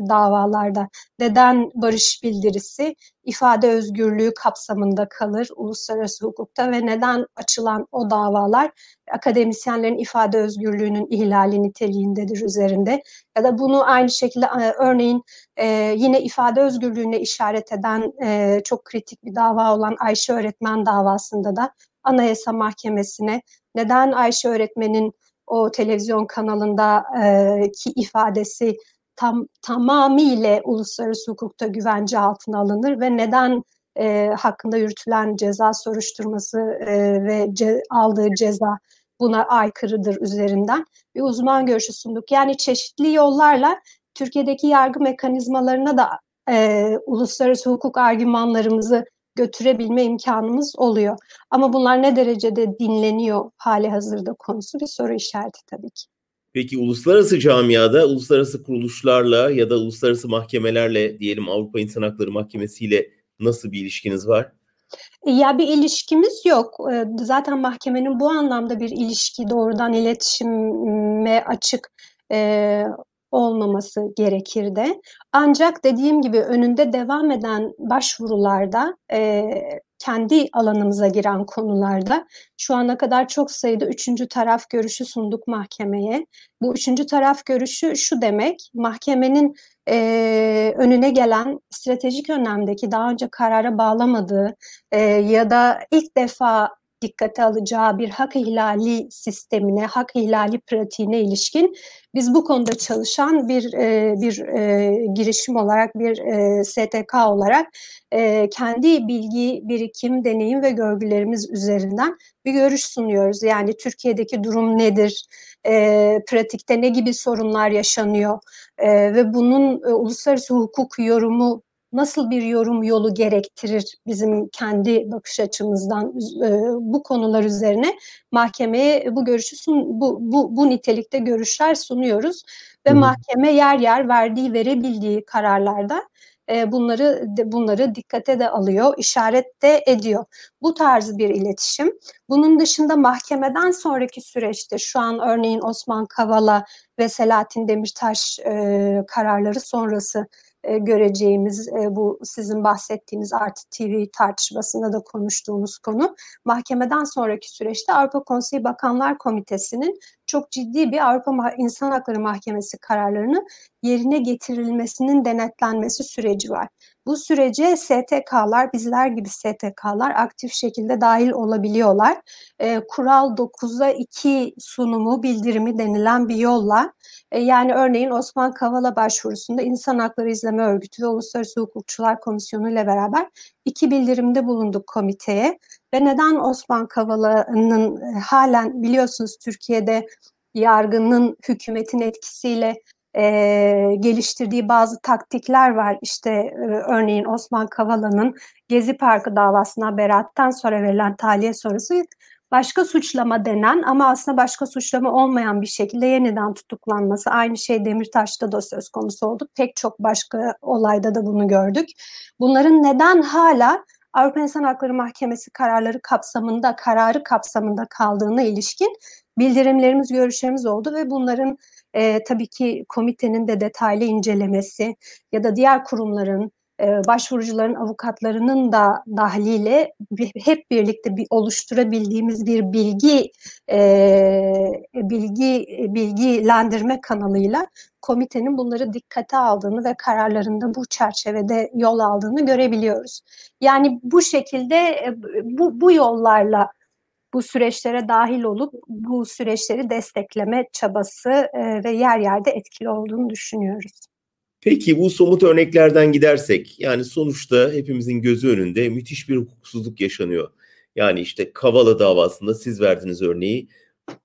davalarda. 0.09 0.89
Neden 1.19 1.71
barış 1.75 2.19
bildirisi 2.23 2.95
ifade 3.23 3.69
özgürlüğü 3.69 4.33
kapsamında 4.33 5.07
kalır 5.09 5.49
uluslararası 5.55 6.25
hukukta 6.25 6.71
ve 6.71 6.85
neden 6.85 7.25
açılan 7.35 7.87
o 7.91 8.09
davalar 8.09 8.71
akademisyenlerin 9.11 9.97
ifade 9.97 10.37
özgürlüğünün 10.37 11.07
ihlali 11.09 11.63
niteliğindedir 11.63 12.41
üzerinde 12.41 13.03
ya 13.37 13.43
da 13.43 13.57
bunu 13.57 13.83
aynı 13.89 14.09
şekilde 14.09 14.45
e, 14.45 14.71
örneğin 14.71 15.23
e, 15.57 15.65
yine 15.97 16.21
ifade 16.21 16.61
özgürlüğüne 16.61 17.19
işaret 17.19 17.71
eden 17.71 18.13
e, 18.23 18.61
çok 18.63 18.85
kritik 18.85 19.23
bir 19.23 19.35
dava 19.35 19.75
olan 19.75 19.95
Ayşe 19.99 20.33
öğretmen 20.33 20.85
davasında 20.85 21.55
da 21.55 21.73
Anayasa 22.03 22.53
Mahkemesi'ne 22.53 23.41
neden 23.75 24.11
Ayşe 24.11 24.49
öğretmenin 24.49 25.13
o 25.47 25.71
televizyon 25.71 26.25
kanalında 26.25 27.03
e, 27.23 27.71
ki 27.71 27.91
ifadesi 27.95 28.77
tam 29.15 29.47
tamamıyla 29.61 30.61
uluslararası 30.63 31.31
hukukta 31.31 31.67
güvence 31.67 32.19
altına 32.19 32.59
alınır 32.59 33.01
ve 33.01 33.17
neden 33.17 33.63
e, 33.99 34.29
hakkında 34.37 34.77
yürütülen 34.77 35.35
ceza 35.35 35.73
soruşturması 35.73 36.59
e, 36.59 37.23
ve 37.23 37.49
ce, 37.53 37.83
aldığı 37.89 38.27
ceza 38.37 38.77
buna 39.19 39.43
aykırıdır 39.43 40.21
üzerinden 40.21 40.85
bir 41.15 41.21
uzman 41.21 41.65
görüşü 41.65 41.93
sunduk. 41.93 42.31
Yani 42.31 42.57
çeşitli 42.57 43.13
yollarla 43.13 43.79
Türkiye'deki 44.13 44.67
yargı 44.67 44.99
mekanizmalarına 44.99 45.97
da 45.97 46.09
e, 46.49 46.97
uluslararası 47.05 47.69
hukuk 47.69 47.97
argümanlarımızı 47.97 49.05
götürebilme 49.35 50.03
imkanımız 50.03 50.75
oluyor. 50.77 51.17
Ama 51.49 51.73
bunlar 51.73 52.01
ne 52.01 52.15
derecede 52.15 52.79
dinleniyor 52.79 53.51
hali 53.57 53.89
hazırda 53.89 54.33
konusu 54.39 54.79
bir 54.79 54.87
soru 54.87 55.13
işareti 55.13 55.59
tabii 55.67 55.89
ki. 55.89 56.03
Peki 56.53 56.77
uluslararası 56.77 57.39
camiada, 57.39 58.05
uluslararası 58.05 58.63
kuruluşlarla 58.63 59.51
ya 59.51 59.69
da 59.69 59.75
uluslararası 59.75 60.29
mahkemelerle 60.29 61.19
diyelim 61.19 61.49
Avrupa 61.49 61.79
İnsan 61.79 62.01
Hakları 62.01 62.31
Mahkemesi 62.31 62.85
ile 62.85 63.09
nasıl 63.39 63.71
bir 63.71 63.81
ilişkiniz 63.81 64.27
var? 64.27 64.51
Ya 65.25 65.57
bir 65.57 65.67
ilişkimiz 65.67 66.45
yok. 66.45 66.77
Zaten 67.17 67.59
mahkemenin 67.59 68.19
bu 68.19 68.29
anlamda 68.29 68.79
bir 68.79 68.89
ilişki 68.89 69.49
doğrudan 69.49 69.93
iletişime 69.93 71.43
açık 71.47 71.91
e, 72.31 72.83
olmaması 73.33 74.01
gerekir 74.17 74.75
de. 74.75 75.01
Ancak 75.31 75.83
dediğim 75.83 76.21
gibi 76.21 76.39
önünde 76.39 76.93
devam 76.93 77.31
eden 77.31 77.73
başvurularda 77.79 78.97
e, 79.11 79.43
kendi 79.99 80.47
alanımıza 80.53 81.07
giren 81.07 81.45
konularda 81.45 82.27
şu 82.57 82.75
ana 82.75 82.97
kadar 82.97 83.27
çok 83.27 83.51
sayıda 83.51 83.85
üçüncü 83.85 84.27
taraf 84.27 84.69
görüşü 84.69 85.05
sunduk 85.05 85.47
mahkemeye. 85.47 86.25
Bu 86.61 86.73
üçüncü 86.73 87.05
taraf 87.05 87.45
görüşü 87.45 87.95
şu 87.95 88.21
demek, 88.21 88.71
mahkemenin 88.73 89.55
e, 89.89 90.73
önüne 90.77 91.09
gelen 91.09 91.59
stratejik 91.69 92.29
önemdeki 92.29 92.91
daha 92.91 93.09
önce 93.09 93.27
karara 93.31 93.77
bağlamadığı 93.77 94.55
e, 94.91 94.99
ya 95.01 95.49
da 95.49 95.79
ilk 95.91 96.17
defa 96.17 96.69
dikkate 97.03 97.43
alacağı 97.43 97.97
bir 97.97 98.09
hak 98.09 98.35
ihlali 98.35 99.07
sistemine, 99.11 99.85
hak 99.85 100.11
ihlali 100.15 100.59
pratiğine 100.59 101.21
ilişkin 101.21 101.75
biz 102.15 102.33
bu 102.33 102.43
konuda 102.43 102.75
çalışan 102.75 103.49
bir 103.49 103.73
e, 103.73 104.13
bir 104.21 104.39
e, 104.39 104.95
girişim 105.13 105.55
olarak, 105.55 105.95
bir 105.95 106.17
e, 106.17 106.63
STK 106.63 107.15
olarak 107.27 107.67
e, 108.11 108.49
kendi 108.49 109.07
bilgi, 109.07 109.61
birikim, 109.63 110.25
deneyim 110.25 110.61
ve 110.61 110.71
görgülerimiz 110.71 111.49
üzerinden 111.51 112.17
bir 112.45 112.53
görüş 112.53 112.85
sunuyoruz. 112.85 113.43
Yani 113.43 113.77
Türkiye'deki 113.77 114.43
durum 114.43 114.77
nedir? 114.77 115.27
E, 115.65 116.19
pratikte 116.27 116.81
ne 116.81 116.89
gibi 116.89 117.13
sorunlar 117.13 117.71
yaşanıyor? 117.71 118.39
E, 118.77 119.15
ve 119.15 119.33
bunun 119.33 119.81
e, 119.89 119.93
uluslararası 119.93 120.53
hukuk 120.53 120.99
yorumu 120.99 121.63
nasıl 121.93 122.29
bir 122.29 122.41
yorum 122.41 122.83
yolu 122.83 123.13
gerektirir 123.13 123.97
bizim 124.07 124.47
kendi 124.47 125.11
bakış 125.11 125.39
açımızdan 125.39 126.13
e, 126.43 126.49
bu 126.79 127.03
konular 127.03 127.43
üzerine 127.43 127.95
mahkemeye 128.31 129.15
bu 129.15 129.25
görüşü 129.25 129.55
sun, 129.55 130.01
bu, 130.01 130.17
bu, 130.21 130.57
bu 130.57 130.69
nitelikte 130.69 131.17
görüşler 131.17 131.75
sunuyoruz 131.75 132.43
ve 132.87 132.91
Hı. 132.91 132.95
mahkeme 132.95 133.51
yer 133.51 133.79
yer 133.79 134.07
verdiği 134.07 134.53
verebildiği 134.53 135.25
kararlarda 135.25 136.03
e, 136.49 136.71
bunları 136.71 137.25
bunları 137.45 137.95
dikkate 137.95 138.39
de 138.39 138.49
alıyor, 138.49 138.93
işaret 138.97 139.61
de 139.61 139.83
ediyor. 139.87 140.25
Bu 140.61 140.73
tarz 140.73 141.17
bir 141.17 141.29
iletişim. 141.29 141.99
Bunun 142.29 142.59
dışında 142.59 142.95
mahkemeden 142.95 143.71
sonraki 143.71 144.21
süreçte 144.21 144.77
şu 144.77 144.99
an 144.99 145.19
örneğin 145.19 145.61
Osman 145.61 146.05
Kavala 146.05 146.65
ve 146.99 147.09
Selahattin 147.09 147.67
Demirtaş 147.67 148.39
e, 148.39 149.03
kararları 149.07 149.59
sonrası 149.59 150.27
e, 150.63 150.77
göreceğimiz 150.77 151.67
e, 151.67 151.95
bu 151.95 152.19
sizin 152.23 152.63
bahsettiğiniz 152.63 153.33
Artı 153.33 153.61
TV 153.71 154.05
tartışmasında 154.17 154.93
da 154.93 154.99
konuştuğumuz 154.99 155.77
konu. 155.77 156.15
Mahkemeden 156.45 157.03
sonraki 157.03 157.51
süreçte 157.51 157.93
Avrupa 157.93 158.23
Konseyi 158.23 158.63
Bakanlar 158.63 159.17
Komitesi'nin 159.17 159.99
çok 160.33 160.51
ciddi 160.51 160.91
bir 160.91 161.09
Avrupa 161.09 161.53
İnsan 161.57 161.91
Hakları 161.91 162.19
Mahkemesi 162.19 162.77
kararlarını 162.77 163.45
yerine 163.83 164.17
getirilmesinin 164.17 165.25
denetlenmesi 165.25 166.03
süreci 166.03 166.49
var. 166.49 166.67
Bu 167.05 167.17
sürece 167.17 167.77
STK'lar, 167.77 168.73
bizler 168.73 169.07
gibi 169.07 169.29
STK'lar 169.29 170.11
aktif 170.15 170.53
şekilde 170.53 171.01
dahil 171.01 171.31
olabiliyorlar. 171.31 172.17
E, 172.59 172.81
Kural 172.87 173.35
9'a 173.35 173.89
2 173.89 174.55
sunumu, 174.59 175.23
bildirimi 175.23 175.77
denilen 175.77 176.29
bir 176.29 176.35
yolla 176.35 176.93
e, 177.31 177.39
yani 177.39 177.73
örneğin 177.73 178.09
Osman 178.09 178.53
Kavala 178.53 178.95
başvurusunda 178.95 179.61
İnsan 179.61 179.99
Hakları 179.99 180.29
İzleme 180.31 180.63
Örgütü 180.63 181.03
ve 181.03 181.07
Uluslararası 181.07 181.61
Hukukçular 181.61 182.19
Komisyonu 182.19 182.71
ile 182.71 182.87
beraber 182.87 183.29
iki 183.65 183.91
bildirimde 183.91 184.45
bulunduk 184.45 184.87
komiteye 184.87 185.59
ve 185.93 186.05
neden 186.05 186.35
Osman 186.35 186.87
Kavala'nın 186.87 188.01
e, 188.01 188.19
halen 188.19 188.83
biliyorsunuz 188.83 189.37
Türkiye'de 189.37 190.07
yargının 190.53 191.37
hükümetin 191.49 191.99
etkisiyle 191.99 192.81
e, 193.17 193.23
geliştirdiği 193.99 194.69
bazı 194.69 194.99
taktikler 195.01 195.69
var. 195.69 195.97
İşte 196.01 196.29
e, 196.31 196.65
örneğin 196.67 197.25
Osman 197.25 197.67
Kavala'nın 197.67 198.35
Gezi 198.67 198.97
Parkı 198.97 199.35
davasına 199.35 199.97
beraattan 199.97 200.49
sonra 200.49 200.81
verilen 200.83 201.15
tahliye 201.15 201.53
sonrası 201.53 202.03
başka 202.51 202.85
suçlama 202.85 203.45
denen 203.45 203.81
ama 203.81 204.09
aslında 204.09 204.37
başka 204.37 204.65
suçlama 204.65 205.11
olmayan 205.11 205.61
bir 205.61 205.67
şekilde 205.67 206.05
yeniden 206.05 206.53
tutuklanması. 206.53 207.29
Aynı 207.29 207.57
şey 207.57 207.85
Demirtaş'ta 207.85 208.51
da 208.51 208.61
söz 208.61 208.89
konusu 208.89 209.27
oldu. 209.27 209.47
Pek 209.55 209.75
çok 209.75 209.99
başka 209.99 210.55
olayda 210.61 211.15
da 211.15 211.25
bunu 211.25 211.47
gördük. 211.47 211.89
Bunların 212.39 212.83
neden 212.83 213.21
hala 213.21 213.83
Avrupa 214.13 214.39
İnsan 214.39 214.63
Hakları 214.63 214.93
Mahkemesi 214.93 215.51
kararları 215.51 216.01
kapsamında, 216.01 216.75
kararı 216.75 217.23
kapsamında 217.23 217.85
kaldığına 217.89 218.41
ilişkin 218.41 218.93
bildirimlerimiz, 219.37 220.11
görüşlerimiz 220.11 220.65
oldu 220.65 220.93
ve 220.95 221.09
bunların 221.09 221.57
e, 221.93 222.23
tabii 222.23 222.47
ki 222.47 222.85
komitenin 222.89 223.47
de 223.47 223.61
detaylı 223.61 224.03
incelemesi 224.03 224.95
ya 225.31 225.43
da 225.43 225.55
diğer 225.55 225.83
kurumların 225.83 226.51
başvurucuların 226.79 227.75
avukatlarının 227.75 228.71
da 228.71 229.03
dahliyle 229.17 229.93
hep 230.45 230.71
birlikte 230.71 231.17
bir 231.17 231.27
oluşturabildiğimiz 231.29 232.45
bir 232.45 232.73
bilgi 232.73 233.31
e, 233.69 234.83
bilgi 234.95 235.65
bilgilendirme 235.89 237.01
kanalıyla 237.01 237.67
komitenin 238.01 238.57
bunları 238.57 238.93
dikkate 238.93 239.37
aldığını 239.37 239.83
ve 239.83 239.95
kararlarında 239.97 240.75
bu 240.75 240.85
çerçevede 240.85 241.71
yol 241.75 241.99
aldığını 241.99 242.45
görebiliyoruz. 242.45 243.21
Yani 243.61 243.99
bu 244.03 244.21
şekilde 244.21 244.75
e, 244.75 245.13
bu, 245.43 245.81
bu 245.81 245.91
yollarla 245.91 246.69
bu 247.33 247.41
süreçlere 247.41 248.07
dahil 248.07 248.43
olup 248.43 248.73
bu 248.87 249.25
süreçleri 249.25 249.89
destekleme 249.89 250.65
çabası 250.73 251.49
ve 251.85 251.91
yer 251.91 252.19
yerde 252.19 252.51
etkili 252.51 252.89
olduğunu 252.89 253.29
düşünüyoruz. 253.29 254.12
Peki 254.63 254.99
bu 254.99 255.09
somut 255.09 255.43
örneklerden 255.43 256.11
gidersek 256.11 256.79
yani 256.79 257.03
sonuçta 257.05 257.71
hepimizin 257.71 258.21
gözü 258.21 258.49
önünde 258.49 258.89
müthiş 258.89 259.29
bir 259.29 259.37
hukuksuzluk 259.37 260.01
yaşanıyor. 260.01 260.49
Yani 260.95 261.21
işte 261.21 261.53
Kavala 261.53 261.99
davasında 261.99 262.53
siz 262.53 262.81
verdiğiniz 262.81 263.21
örneği 263.21 263.67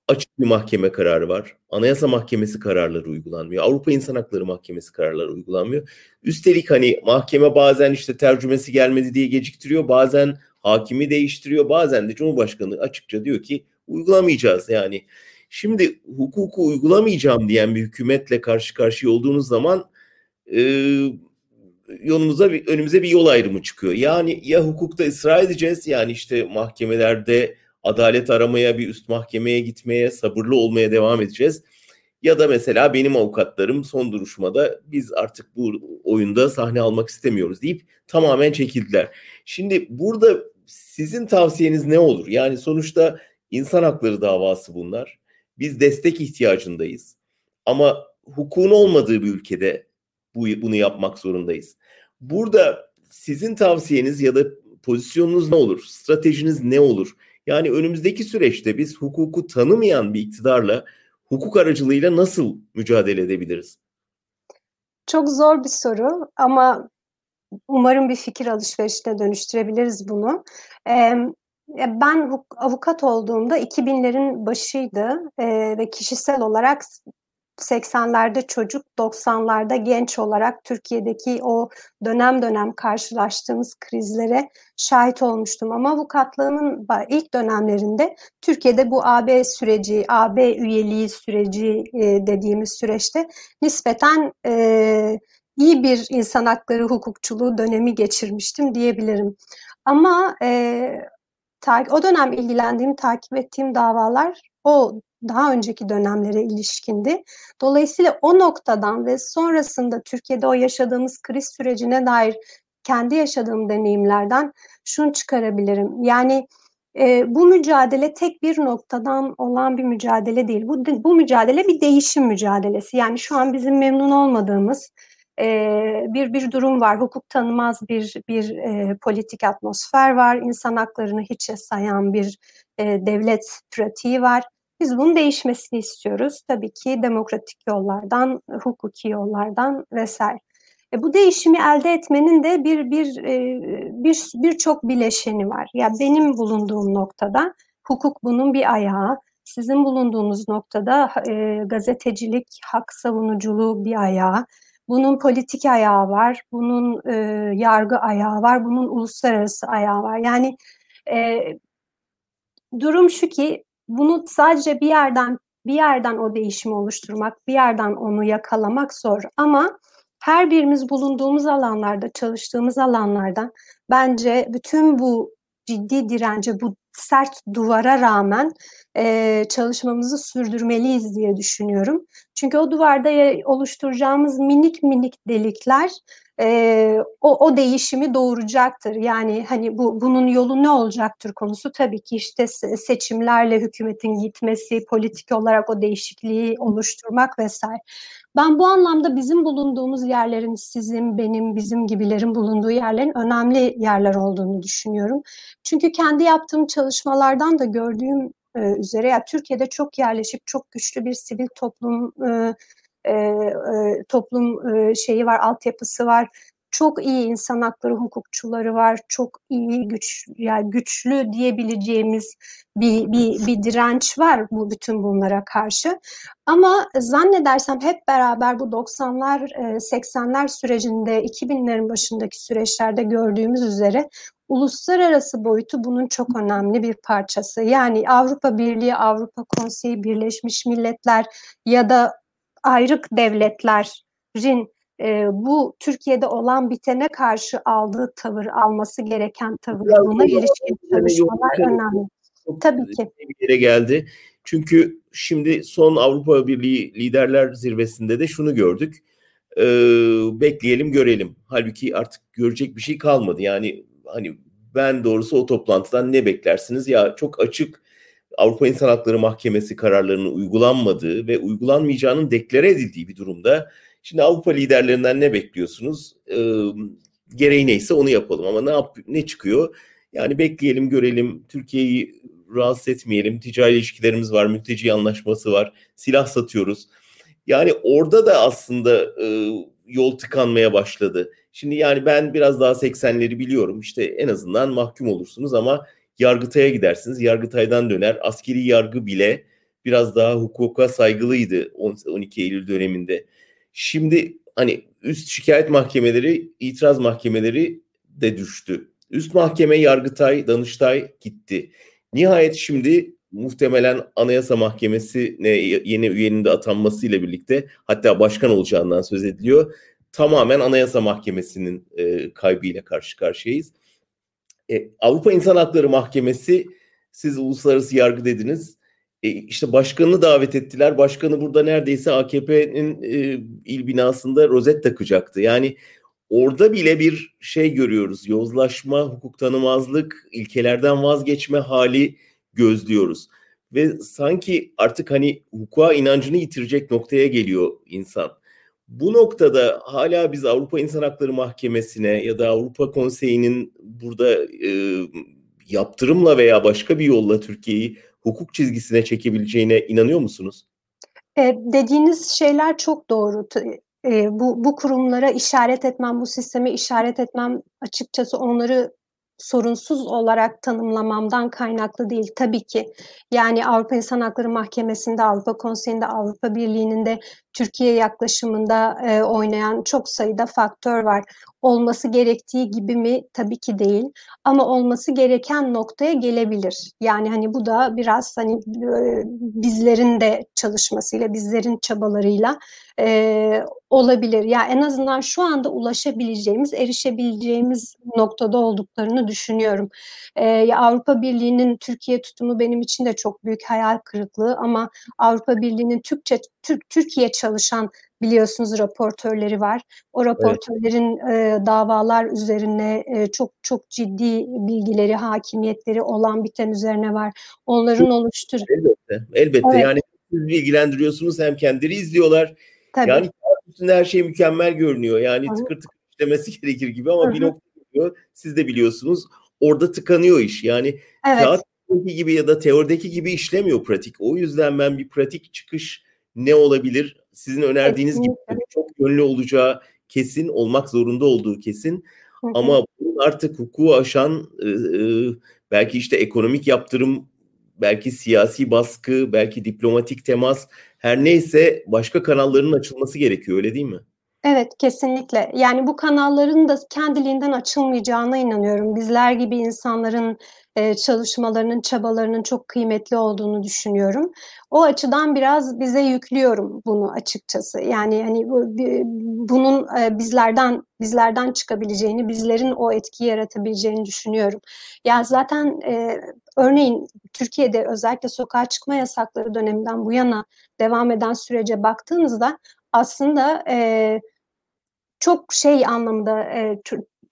açık 0.07 0.39
bir 0.39 0.45
mahkeme 0.45 0.91
kararı 0.91 1.29
var. 1.29 1.57
Anayasa 1.69 2.07
Mahkemesi 2.07 2.59
kararları 2.59 3.09
uygulanmıyor. 3.09 3.63
Avrupa 3.63 3.91
İnsan 3.91 4.15
Hakları 4.15 4.45
Mahkemesi 4.45 4.91
kararları 4.91 5.31
uygulanmıyor. 5.31 5.89
Üstelik 6.23 6.71
hani 6.71 6.99
mahkeme 7.05 7.55
bazen 7.55 7.91
işte 7.93 8.17
tercümesi 8.17 8.71
gelmedi 8.71 9.13
diye 9.13 9.27
geciktiriyor. 9.27 9.87
Bazen 9.87 10.37
hakimi 10.59 11.09
değiştiriyor. 11.09 11.69
Bazen 11.69 12.09
de 12.09 12.15
Cumhurbaşkanı 12.15 12.79
açıkça 12.79 13.25
diyor 13.25 13.43
ki 13.43 13.65
uygulamayacağız 13.87 14.69
yani. 14.69 15.05
Şimdi 15.49 15.99
hukuku 16.17 16.67
uygulamayacağım 16.67 17.49
diyen 17.49 17.75
bir 17.75 17.81
hükümetle 17.81 18.41
karşı 18.41 18.73
karşıya 18.73 19.11
olduğunuz 19.11 19.47
zaman 19.47 19.89
e, 20.55 20.61
yolumuza 22.03 22.51
bir, 22.51 22.67
önümüze 22.67 23.03
bir 23.03 23.09
yol 23.09 23.25
ayrımı 23.25 23.61
çıkıyor. 23.61 23.93
Yani 23.93 24.41
ya 24.43 24.61
hukukta 24.67 25.03
ısrar 25.03 25.43
edeceğiz 25.43 25.87
yani 25.87 26.11
işte 26.11 26.43
mahkemelerde 26.43 27.55
adalet 27.83 28.29
aramaya 28.29 28.77
bir 28.77 28.87
üst 28.87 29.09
mahkemeye 29.09 29.59
gitmeye 29.59 30.11
sabırlı 30.11 30.55
olmaya 30.55 30.91
devam 30.91 31.21
edeceğiz. 31.21 31.63
Ya 32.23 32.39
da 32.39 32.47
mesela 32.47 32.93
benim 32.93 33.15
avukatlarım 33.15 33.83
son 33.83 34.11
duruşmada 34.11 34.81
biz 34.85 35.13
artık 35.13 35.55
bu 35.55 35.99
oyunda 36.03 36.49
sahne 36.49 36.81
almak 36.81 37.09
istemiyoruz 37.09 37.61
deyip 37.61 37.81
tamamen 38.07 38.51
çekildiler. 38.51 39.09
Şimdi 39.45 39.87
burada 39.89 40.43
sizin 40.65 41.25
tavsiyeniz 41.25 41.85
ne 41.85 41.99
olur? 41.99 42.27
Yani 42.27 42.57
sonuçta 42.57 43.19
insan 43.51 43.83
hakları 43.83 44.21
davası 44.21 44.73
bunlar. 44.73 45.19
Biz 45.59 45.79
destek 45.79 46.21
ihtiyacındayız. 46.21 47.15
Ama 47.65 48.05
hukukun 48.23 48.71
olmadığı 48.71 49.21
bir 49.21 49.33
ülkede 49.33 49.88
bu, 50.35 50.45
bunu 50.61 50.75
yapmak 50.75 51.19
zorundayız. 51.19 51.77
Burada 52.21 52.91
sizin 53.09 53.55
tavsiyeniz 53.55 54.21
ya 54.21 54.35
da 54.35 54.43
pozisyonunuz 54.83 55.49
ne 55.49 55.55
olur? 55.55 55.83
Stratejiniz 55.87 56.63
ne 56.63 56.79
olur? 56.79 57.15
Yani 57.47 57.71
önümüzdeki 57.71 58.23
süreçte 58.23 58.77
biz 58.77 58.97
hukuku 58.97 59.47
tanımayan 59.47 60.13
bir 60.13 60.21
iktidarla 60.21 60.85
hukuk 61.25 61.57
aracılığıyla 61.57 62.15
nasıl 62.15 62.57
mücadele 62.75 63.21
edebiliriz? 63.21 63.77
Çok 65.07 65.29
zor 65.29 65.63
bir 65.63 65.69
soru 65.69 66.29
ama 66.35 66.89
umarım 67.67 68.09
bir 68.09 68.15
fikir 68.15 68.47
alışverişine 68.47 69.19
dönüştürebiliriz 69.19 70.09
bunu. 70.09 70.43
Ben 71.77 72.31
avukat 72.57 73.03
olduğumda 73.03 73.59
2000'lerin 73.59 74.45
başıydı 74.45 75.31
ve 75.77 75.89
kişisel 75.89 76.41
olarak 76.41 76.81
80'lerde 77.61 78.47
çocuk, 78.47 78.85
90'larda 78.99 79.83
genç 79.83 80.19
olarak 80.19 80.63
Türkiye'deki 80.63 81.39
o 81.43 81.69
dönem 82.05 82.41
dönem 82.41 82.73
karşılaştığımız 82.73 83.75
krizlere 83.79 84.49
şahit 84.77 85.21
olmuştum. 85.21 85.71
Ama 85.71 85.91
avukatlığımın 85.91 86.87
ilk 87.09 87.33
dönemlerinde 87.33 88.15
Türkiye'de 88.41 88.91
bu 88.91 89.05
AB 89.05 89.43
süreci, 89.43 90.05
AB 90.09 90.55
üyeliği 90.55 91.09
süreci 91.09 91.83
e, 91.93 92.27
dediğimiz 92.27 92.73
süreçte 92.73 93.27
nispeten 93.61 94.33
e, 94.45 95.19
iyi 95.57 95.83
bir 95.83 96.07
insan 96.09 96.45
hakları 96.45 96.83
hukukçuluğu 96.83 97.57
dönemi 97.57 97.95
geçirmiştim 97.95 98.75
diyebilirim. 98.75 99.35
Ama 99.85 100.35
e, 100.43 101.01
o 101.91 102.03
dönem 102.03 102.33
ilgilendiğim, 102.33 102.95
takip 102.95 103.37
ettiğim 103.37 103.75
davalar 103.75 104.41
o 104.63 105.01
daha 105.27 105.53
önceki 105.53 105.89
dönemlere 105.89 106.41
ilişkindi. 106.41 107.23
Dolayısıyla 107.61 108.19
o 108.21 108.39
noktadan 108.39 109.05
ve 109.05 109.17
sonrasında 109.17 110.01
Türkiye'de 110.01 110.47
o 110.47 110.53
yaşadığımız 110.53 111.21
kriz 111.21 111.47
sürecine 111.57 112.05
dair 112.05 112.37
kendi 112.83 113.15
yaşadığım 113.15 113.69
deneyimlerden 113.69 114.53
şunu 114.85 115.13
çıkarabilirim. 115.13 116.03
Yani 116.03 116.47
e, 116.99 117.35
bu 117.35 117.45
mücadele 117.45 118.13
tek 118.13 118.43
bir 118.43 118.59
noktadan 118.59 119.35
olan 119.37 119.77
bir 119.77 119.83
mücadele 119.83 120.47
değil. 120.47 120.67
Bu, 120.67 120.85
bu 120.85 121.15
mücadele 121.15 121.67
bir 121.67 121.81
değişim 121.81 122.25
mücadelesi. 122.27 122.97
Yani 122.97 123.19
şu 123.19 123.35
an 123.37 123.53
bizim 123.53 123.77
memnun 123.77 124.11
olmadığımız 124.11 124.91
e, 125.39 126.05
bir 126.07 126.33
bir 126.33 126.51
durum 126.51 126.81
var. 126.81 127.01
Hukuk 127.01 127.29
tanımaz 127.29 127.79
bir 127.89 128.13
bir 128.27 128.57
e, 128.57 128.97
politik 129.01 129.43
atmosfer 129.43 130.15
var. 130.15 130.35
İnsan 130.35 130.75
haklarını 130.75 131.21
hiçe 131.21 131.57
sayan 131.57 132.13
bir 132.13 132.37
e, 132.77 132.85
devlet 133.05 133.59
pratiği 133.71 134.21
var. 134.21 134.43
Biz 134.79 134.97
bunun 134.97 135.15
değişmesini 135.15 135.79
istiyoruz. 135.79 136.41
Tabii 136.47 136.71
ki 136.73 136.99
demokratik 137.03 137.59
yollardan, 137.67 138.41
hukuki 138.63 139.09
yollardan 139.09 139.85
vesaire. 139.93 140.39
E, 140.93 141.03
bu 141.03 141.13
değişimi 141.13 141.57
elde 141.57 141.93
etmenin 141.93 142.43
de 142.43 142.63
bir 142.63 142.91
bir 142.91 143.23
e, 143.23 143.59
bir 144.03 144.31
birçok 144.35 144.83
bileşeni 144.83 145.49
var. 145.49 145.69
Ya 145.73 145.83
yani 145.83 145.99
benim 145.99 146.37
bulunduğum 146.37 146.93
noktada 146.93 147.53
hukuk 147.87 148.23
bunun 148.23 148.53
bir 148.53 148.73
ayağı, 148.73 149.17
sizin 149.43 149.85
bulunduğunuz 149.85 150.49
noktada 150.49 151.11
e, 151.29 151.63
gazetecilik, 151.65 152.47
hak 152.65 152.93
savunuculuğu 152.93 153.85
bir 153.85 154.01
ayağı, 154.01 154.45
bunun 154.87 155.19
politik 155.19 155.65
ayağı 155.65 156.09
var, 156.09 156.41
bunun 156.51 157.01
e, 157.09 157.13
yargı 157.55 157.97
ayağı 157.97 158.41
var, 158.41 158.65
bunun 158.65 158.87
uluslararası 158.87 159.67
ayağı 159.67 160.03
var. 160.03 160.17
Yani 160.17 160.57
e, 161.11 161.39
durum 162.79 163.09
şu 163.09 163.27
ki 163.29 163.63
bunu 163.89 164.23
sadece 164.27 164.79
bir 164.81 164.87
yerden 164.87 165.37
bir 165.65 165.73
yerden 165.73 166.17
o 166.17 166.35
değişimi 166.35 166.75
oluşturmak, 166.75 167.47
bir 167.47 167.53
yerden 167.53 167.93
onu 167.93 168.23
yakalamak 168.23 168.93
zor 168.93 169.21
ama 169.37 169.79
her 170.19 170.51
birimiz 170.51 170.89
bulunduğumuz 170.89 171.45
alanlarda, 171.45 172.09
çalıştığımız 172.09 172.77
alanlarda 172.77 173.51
bence 173.89 174.47
bütün 174.49 174.99
bu 174.99 175.31
ciddi 175.65 176.09
dirence, 176.09 176.61
bu 176.61 176.75
sert 176.91 177.41
duvara 177.53 178.01
rağmen 178.01 178.51
e, 178.97 179.45
çalışmamızı 179.49 180.17
sürdürmeliyiz 180.17 181.15
diye 181.15 181.37
düşünüyorum. 181.37 182.05
Çünkü 182.35 182.57
o 182.57 182.71
duvarda 182.71 183.09
oluşturacağımız 183.45 184.39
minik 184.39 184.83
minik 184.83 185.15
delikler 185.27 185.91
e, 186.41 186.97
o, 187.21 187.45
o 187.45 187.57
değişimi 187.57 188.13
doğuracaktır. 188.13 188.95
Yani 188.95 189.45
hani 189.49 189.77
bu 189.77 190.01
bunun 190.01 190.27
yolu 190.27 190.63
ne 190.63 190.69
olacaktır 190.69 191.33
konusu 191.33 191.71
tabii 191.71 192.01
ki 192.01 192.15
işte 192.15 192.47
seçimlerle 192.77 193.59
hükümetin 193.59 194.13
gitmesi, 194.19 194.85
politik 194.85 195.31
olarak 195.31 195.69
o 195.69 195.81
değişikliği 195.81 196.55
oluşturmak 196.59 197.39
vesaire. 197.39 197.81
Ben 198.35 198.59
bu 198.59 198.67
anlamda 198.67 199.15
bizim 199.15 199.45
bulunduğumuz 199.45 200.03
yerlerin 200.07 200.55
sizin, 200.55 201.17
benim, 201.17 201.55
bizim 201.55 201.87
gibilerin 201.87 202.35
bulunduğu 202.35 202.71
yerlerin 202.71 203.17
önemli 203.17 203.75
yerler 203.77 204.15
olduğunu 204.15 204.63
düşünüyorum. 204.63 205.21
Çünkü 205.63 205.91
kendi 205.91 206.23
yaptığım 206.23 206.67
çalışmalardan 206.67 207.59
da 207.59 207.65
gördüğüm 207.65 208.33
üzere 208.79 209.09
ya 209.09 209.25
Türkiye'de 209.25 209.65
çok 209.65 209.99
yerleşik, 209.99 210.41
çok 210.45 210.71
güçlü 210.71 211.05
bir 211.05 211.13
sivil 211.13 211.47
toplum 211.55 212.13
e, 213.09 213.13
e, 213.75 214.03
toplum 214.09 214.75
e, 214.75 214.95
şeyi 214.95 215.25
var, 215.25 215.39
altyapısı 215.39 216.05
var. 216.05 216.29
Çok 216.71 217.05
iyi 217.05 217.25
insan 217.25 217.61
hakları 217.61 217.95
hukukçuları 217.95 218.73
var. 218.73 218.99
Çok 219.07 219.39
iyi 219.49 219.87
güç 219.87 220.25
yani 220.37 220.69
güçlü 220.69 221.33
diyebileceğimiz 221.33 222.35
bir, 222.77 223.11
bir, 223.11 223.47
bir 223.47 223.63
direnç 223.63 224.19
var 224.19 224.47
bu 224.51 224.71
bütün 224.71 225.03
bunlara 225.03 225.43
karşı. 225.45 225.99
Ama 226.45 226.89
zannedersem 226.99 227.81
hep 227.81 228.07
beraber 228.07 228.59
bu 228.59 228.63
90'lar 228.63 229.53
80'ler 229.77 230.47
sürecinde 230.47 231.23
2000'lerin 231.23 231.89
başındaki 231.89 232.43
süreçlerde 232.43 233.03
gördüğümüz 233.03 233.61
üzere 233.61 234.09
uluslararası 234.49 235.45
boyutu 235.45 235.83
bunun 235.83 236.07
çok 236.07 236.35
önemli 236.35 236.83
bir 236.83 236.93
parçası. 236.93 237.61
Yani 237.61 238.09
Avrupa 238.09 238.57
Birliği, 238.57 238.95
Avrupa 238.95 239.43
Konseyi, 239.43 240.03
Birleşmiş 240.03 240.65
Milletler 240.65 241.25
ya 241.65 241.89
da 241.89 242.13
ayrık 242.63 243.07
devletlerin 243.11 244.73
e, 245.01 245.27
bu 245.31 245.75
Türkiye'de 245.79 246.27
olan 246.27 246.69
bitene 246.69 247.07
karşı 247.07 247.59
aldığı 247.65 248.13
tavır, 248.15 248.45
alması 248.45 249.01
gereken 249.01 249.57
tavır, 249.57 249.85
Biraz 249.85 250.05
buna 250.05 250.25
ilişkin 250.25 250.79
çalışmalar 250.91 251.59
önemli. 251.59 252.07
Tabii 252.61 252.91
ki. 252.91 253.09
Bir 253.19 253.47
yere 253.47 253.57
geldi. 253.57 254.07
Çünkü 254.43 255.01
şimdi 255.11 255.63
son 255.63 255.95
Avrupa 255.95 256.47
Birliği 256.47 256.93
Liderler 256.93 257.53
Zirvesi'nde 257.53 258.19
de 258.19 258.27
şunu 258.27 258.55
gördük. 258.55 259.03
Ee, 259.57 259.63
bekleyelim 260.33 260.91
görelim. 260.91 261.35
Halbuki 261.47 261.95
artık 261.95 262.21
görecek 262.33 262.75
bir 262.75 262.81
şey 262.81 262.97
kalmadı. 262.97 263.41
Yani 263.41 263.85
hani 264.05 264.37
ben 264.75 265.03
doğrusu 265.03 265.37
o 265.37 265.45
toplantıdan 265.45 266.13
ne 266.13 266.25
beklersiniz? 266.25 266.87
Ya 266.87 267.15
çok 267.15 267.39
açık 267.39 267.81
Avrupa 268.39 268.67
İnsan 268.67 268.87
Hakları 268.87 269.19
Mahkemesi 269.19 269.75
kararlarının 269.75 270.31
uygulanmadığı 270.31 271.27
ve 271.27 271.37
uygulanmayacağının 271.37 272.31
deklare 272.31 272.69
edildiği 272.69 273.07
bir 273.07 273.15
durumda 273.15 273.71
şimdi 274.03 274.23
Avrupa 274.23 274.51
liderlerinden 274.51 275.19
ne 275.19 275.33
bekliyorsunuz? 275.33 276.15
Ee, 276.31 276.63
gereği 277.35 277.67
neyse 277.67 277.93
onu 277.93 278.09
yapalım 278.09 278.47
ama 278.47 278.61
ne 278.61 278.71
yap 278.71 278.97
ne 279.07 279.25
çıkıyor? 279.25 279.75
Yani 280.13 280.37
bekleyelim 280.37 280.89
görelim 280.89 281.43
Türkiye'yi 281.49 282.21
rahatsız 282.55 282.87
etmeyelim. 282.87 283.39
Ticari 283.39 283.73
ilişkilerimiz 283.75 284.33
var, 284.33 284.45
mülteci 284.45 284.93
anlaşması 284.93 285.51
var, 285.51 285.73
silah 285.95 286.25
satıyoruz. 286.25 286.87
Yani 287.47 287.73
orada 287.83 288.25
da 288.25 288.41
aslında 288.41 289.03
e, 289.23 289.49
yol 289.87 290.17
tıkanmaya 290.17 290.73
başladı. 290.73 291.31
Şimdi 291.51 291.75
yani 291.75 292.05
ben 292.05 292.33
biraz 292.33 292.59
daha 292.59 292.71
80'leri 292.71 293.39
biliyorum. 293.39 293.79
İşte 293.79 294.03
en 294.03 294.27
azından 294.27 294.69
mahkum 294.69 295.07
olursunuz 295.07 295.53
ama 295.53 295.85
Yargıtay'a 296.19 296.69
gidersiniz. 296.69 297.21
Yargıtay'dan 297.21 297.89
döner. 297.89 298.17
Askeri 298.21 298.63
yargı 298.63 299.05
bile 299.05 299.43
biraz 299.85 300.15
daha 300.15 300.35
hukuka 300.35 300.89
saygılıydı 300.89 301.71
12 301.73 302.41
Eylül 302.41 302.67
döneminde. 302.67 303.25
Şimdi 303.73 304.37
hani 304.55 304.85
üst 305.01 305.27
şikayet 305.27 305.69
mahkemeleri, 305.69 306.51
itiraz 306.59 306.99
mahkemeleri 306.99 307.81
de 308.09 308.37
düştü. 308.37 308.91
Üst 309.09 309.33
mahkeme 309.33 309.75
Yargıtay, 309.75 310.47
Danıştay 310.47 311.11
gitti. 311.21 311.71
Nihayet 312.13 312.55
şimdi 312.55 313.15
muhtemelen 313.31 314.01
Anayasa 314.15 314.55
Mahkemesi'ne 314.55 315.49
yeni 315.49 316.07
üyenin 316.07 316.45
de 316.45 316.49
atanmasıyla 316.49 317.21
birlikte 317.21 317.67
hatta 317.83 318.19
başkan 318.19 318.51
olacağından 318.51 319.01
söz 319.01 319.23
ediliyor. 319.23 319.75
Tamamen 320.11 320.59
Anayasa 320.59 321.01
Mahkemesi'nin 321.01 321.87
e, 321.97 322.33
kaybıyla 322.33 322.81
karşı 322.81 323.17
karşıyayız. 323.17 323.73
E, 324.71 324.89
Avrupa 324.99 325.31
İnsan 325.31 325.55
Hakları 325.55 325.89
Mahkemesi 325.89 326.67
siz 327.11 327.37
uluslararası 327.37 327.97
yargı 327.97 328.25
dediniz. 328.25 328.77
E, 329.23 329.29
işte 329.29 329.71
başkanını 329.71 330.21
davet 330.21 330.55
ettiler. 330.55 330.97
Başkanı 330.97 331.41
burada 331.41 331.63
neredeyse 331.63 332.11
AKP'nin 332.11 333.03
e, 333.03 333.43
il 333.65 333.87
binasında 333.87 334.47
rozet 334.47 334.83
takacaktı. 334.83 335.41
Yani 335.41 335.77
orada 336.29 336.73
bile 336.73 336.99
bir 336.99 337.35
şey 337.39 337.73
görüyoruz. 337.73 338.27
Yozlaşma, 338.27 339.01
hukuk 339.01 339.39
tanımazlık, 339.39 340.27
ilkelerden 340.31 341.03
vazgeçme 341.03 341.59
hali 341.59 342.15
gözlüyoruz. 342.53 343.27
Ve 343.73 343.99
sanki 343.99 344.73
artık 344.77 345.11
hani 345.11 345.43
hukuka 345.51 345.93
inancını 345.93 346.37
yitirecek 346.37 346.91
noktaya 346.91 347.27
geliyor 347.27 347.71
insan. 347.85 348.38
Bu 348.89 349.13
noktada 349.13 349.79
hala 349.83 350.31
biz 350.31 350.45
Avrupa 350.45 350.79
İnsan 350.79 351.01
Hakları 351.01 351.33
Mahkemesi'ne 351.33 352.23
ya 352.23 352.39
da 352.39 352.49
Avrupa 352.49 352.91
Konseyi'nin 352.91 353.73
burada 353.79 354.43
e, 354.43 354.99
yaptırımla 355.67 356.37
veya 356.37 356.63
başka 356.63 356.99
bir 356.99 357.05
yolla 357.05 357.39
Türkiye'yi 357.39 357.97
hukuk 358.21 358.53
çizgisine 358.53 359.03
çekebileceğine 359.03 359.79
inanıyor 359.79 360.19
musunuz? 360.19 360.65
E, 361.37 361.55
dediğiniz 361.57 362.29
şeyler 362.29 362.77
çok 362.77 363.09
doğru. 363.09 363.47
E, 364.05 364.39
bu, 364.39 364.63
bu 364.63 364.75
kurumlara 364.75 365.29
işaret 365.29 365.85
etmem, 365.85 366.21
bu 366.21 366.25
sisteme 366.25 366.71
işaret 366.71 367.19
etmem 367.19 367.61
açıkçası 367.81 368.37
onları 368.37 368.91
sorunsuz 369.39 370.07
olarak 370.07 370.61
tanımlamamdan 370.61 371.49
kaynaklı 371.49 372.09
değil 372.09 372.31
tabii 372.35 372.63
ki. 372.63 372.93
Yani 373.31 373.65
Avrupa 373.65 373.95
İnsan 373.95 374.21
Hakları 374.21 374.49
Mahkemesi'nde, 374.49 375.23
Avrupa 375.23 375.57
Konseyi'nde, 375.57 376.07
Avrupa 376.07 376.55
Birliği'nin 376.55 377.05
de 377.05 377.19
Türkiye 377.53 377.93
yaklaşımında 377.93 378.97
e, 379.07 379.23
oynayan 379.23 379.81
çok 379.83 380.09
sayıda 380.09 380.45
faktör 380.45 381.03
var. 381.03 381.23
Olması 381.61 382.07
gerektiği 382.07 382.71
gibi 382.71 382.95
mi? 382.95 383.21
Tabii 383.33 383.57
ki 383.57 383.79
değil. 383.79 384.05
Ama 384.43 384.65
olması 384.65 385.11
gereken 385.11 385.73
noktaya 385.73 386.13
gelebilir. 386.13 386.91
Yani 387.01 387.29
hani 387.29 387.53
bu 387.53 387.65
da 387.65 387.97
biraz 387.97 388.37
hani 388.37 388.53
e, 388.53 389.23
bizlerin 389.39 390.21
de 390.21 390.45
çalışmasıyla, 390.55 391.33
bizlerin 391.33 391.79
çabalarıyla 391.81 392.59
e, 392.99 393.63
olabilir. 393.89 394.43
Ya 394.43 394.59
yani 394.59 394.71
en 394.71 394.81
azından 394.81 395.21
şu 395.21 395.41
anda 395.41 395.69
ulaşabileceğimiz, 395.69 396.73
erişebileceğimiz 396.73 397.95
noktada 398.17 398.57
olduklarını 398.57 399.27
düşünüyorum. 399.27 399.89
E, 400.35 400.75
Avrupa 400.75 401.21
Birliği'nin 401.21 401.77
Türkiye 401.77 402.21
tutumu 402.21 402.59
benim 402.59 402.81
için 402.81 403.05
de 403.05 403.15
çok 403.15 403.43
büyük 403.45 403.63
hayal 403.67 403.97
kırıklığı 404.05 404.55
ama 404.55 404.89
Avrupa 405.17 405.57
Birliği'nin 405.57 406.01
Türkçe 406.01 406.39
Türk 406.63 406.89
Türkiye 406.89 407.31
çalışan 407.31 407.89
biliyorsunuz 408.21 408.79
raportörleri 408.79 409.59
var. 409.59 409.81
O 410.13 410.25
raportörlerin 410.25 411.17
evet. 411.17 411.61
e, 411.61 411.65
davalar 411.65 412.25
üzerine 412.25 413.03
e, 413.15 413.27
çok 413.31 413.51
çok 413.61 413.89
ciddi 413.89 414.45
bilgileri, 414.47 415.15
hakimiyetleri 415.15 416.01
olan 416.01 416.43
biten 416.43 416.69
üzerine 416.69 417.13
var. 417.13 417.33
Onların 417.65 418.09
oluştur. 418.11 418.59
Elbette, 418.69 419.27
elbette. 419.33 419.69
Evet. 419.73 419.83
Yani 419.83 419.99
siz 420.31 420.47
bilgilendiriyorsunuz 420.47 421.39
hem 421.39 421.55
kendileri 421.55 421.93
izliyorlar. 421.93 422.53
Tabii. 422.93 423.09
Yani 423.09 423.29
üstünde 423.67 423.95
her 423.95 424.05
şey 424.05 424.23
mükemmel 424.23 424.73
görünüyor. 424.73 425.19
Yani 425.19 425.47
Hı-hı. 425.47 425.55
tıkır 425.55 425.75
tıkır 425.81 425.97
işlemesi 426.11 426.61
gerekir 426.61 426.87
gibi 426.87 427.11
ama 427.11 427.23
Hı-hı. 427.23 427.33
bir 427.33 427.41
nokta 427.41 427.61
geliyor. 427.75 428.17
Siz 428.33 428.57
de 428.57 428.67
biliyorsunuz 428.67 429.25
orada 429.59 429.91
tıkanıyor 429.91 430.39
iş. 430.39 430.63
Yani 430.63 430.99
evet. 431.27 431.43
kağıt 431.43 431.61
gibi 432.05 432.33
ya 432.33 432.47
da 432.47 432.59
teorideki 432.59 433.09
gibi 433.09 433.31
işlemiyor 433.31 433.83
pratik. 433.83 434.15
O 434.19 434.37
yüzden 434.37 434.79
ben 434.79 434.97
bir 434.97 435.09
pratik 435.09 435.53
çıkış 435.53 436.03
ne 436.45 436.55
olabilir? 436.55 437.17
Sizin 437.33 437.61
önerdiğiniz 437.61 438.15
Kesinlikle. 438.15 438.53
gibi 438.53 438.63
çok 438.69 438.99
yönlü 438.99 439.21
olacağı 439.21 439.81
kesin, 440.09 440.47
olmak 440.47 440.89
zorunda 440.89 441.25
olduğu 441.25 441.59
kesin. 441.59 442.03
Hı 442.41 442.47
hı. 442.47 442.51
Ama 442.53 442.85
bunun 442.99 443.17
artık 443.27 443.59
hukuku 443.59 443.95
aşan 443.95 444.49
e, 444.63 444.69
belki 445.71 445.97
işte 445.97 446.17
ekonomik 446.17 446.67
yaptırım, 446.67 447.27
belki 447.81 448.11
siyasi 448.11 448.71
baskı, 448.71 449.33
belki 449.33 449.65
diplomatik 449.65 450.25
temas 450.25 450.67
her 450.97 451.23
neyse 451.23 451.83
başka 451.87 452.23
kanalların 452.23 452.71
açılması 452.71 453.17
gerekiyor 453.17 453.57
öyle 453.57 453.73
değil 453.73 453.85
mi? 453.85 453.99
Evet, 454.43 454.71
kesinlikle. 454.79 455.51
Yani 455.55 455.87
bu 455.87 455.95
kanalların 455.95 456.67
da 456.67 456.77
kendiliğinden 456.89 457.51
açılmayacağına 457.51 458.37
inanıyorum. 458.37 458.95
Bizler 458.95 459.31
gibi 459.31 459.57
insanların 459.57 460.37
e, 460.75 460.95
çalışmalarının, 460.95 461.81
çabalarının 461.81 462.43
çok 462.43 462.67
kıymetli 462.67 463.17
olduğunu 463.17 463.63
düşünüyorum. 463.63 464.31
O 464.71 464.83
açıdan 464.83 465.35
biraz 465.35 465.79
bize 465.79 466.01
yüklüyorum 466.01 466.81
bunu 466.85 467.11
açıkçası. 467.11 467.81
Yani 467.81 468.23
hani 468.23 468.49
bunun 469.49 469.87
e, 469.97 470.17
bizlerden 470.17 470.83
bizlerden 471.01 471.51
çıkabileceğini, 471.53 472.27
bizlerin 472.27 472.71
o 472.71 472.91
etkiyi 472.91 473.29
yaratabileceğini 473.29 474.05
düşünüyorum. 474.05 474.61
Ya 475.05 475.23
zaten 475.23 475.79
e, 475.81 476.21
örneğin 476.57 477.07
Türkiye'de 477.33 477.85
özellikle 477.87 478.29
sokağa 478.29 478.65
çıkma 478.65 478.95
yasakları 478.95 479.53
döneminden 479.55 480.05
bu 480.05 480.13
yana 480.13 480.45
devam 480.79 481.11
eden 481.11 481.33
sürece 481.33 481.83
baktığınızda 481.83 482.57
aslında 482.93 483.63
çok 485.19 485.53
şey 485.53 485.85
anlamda 485.85 486.43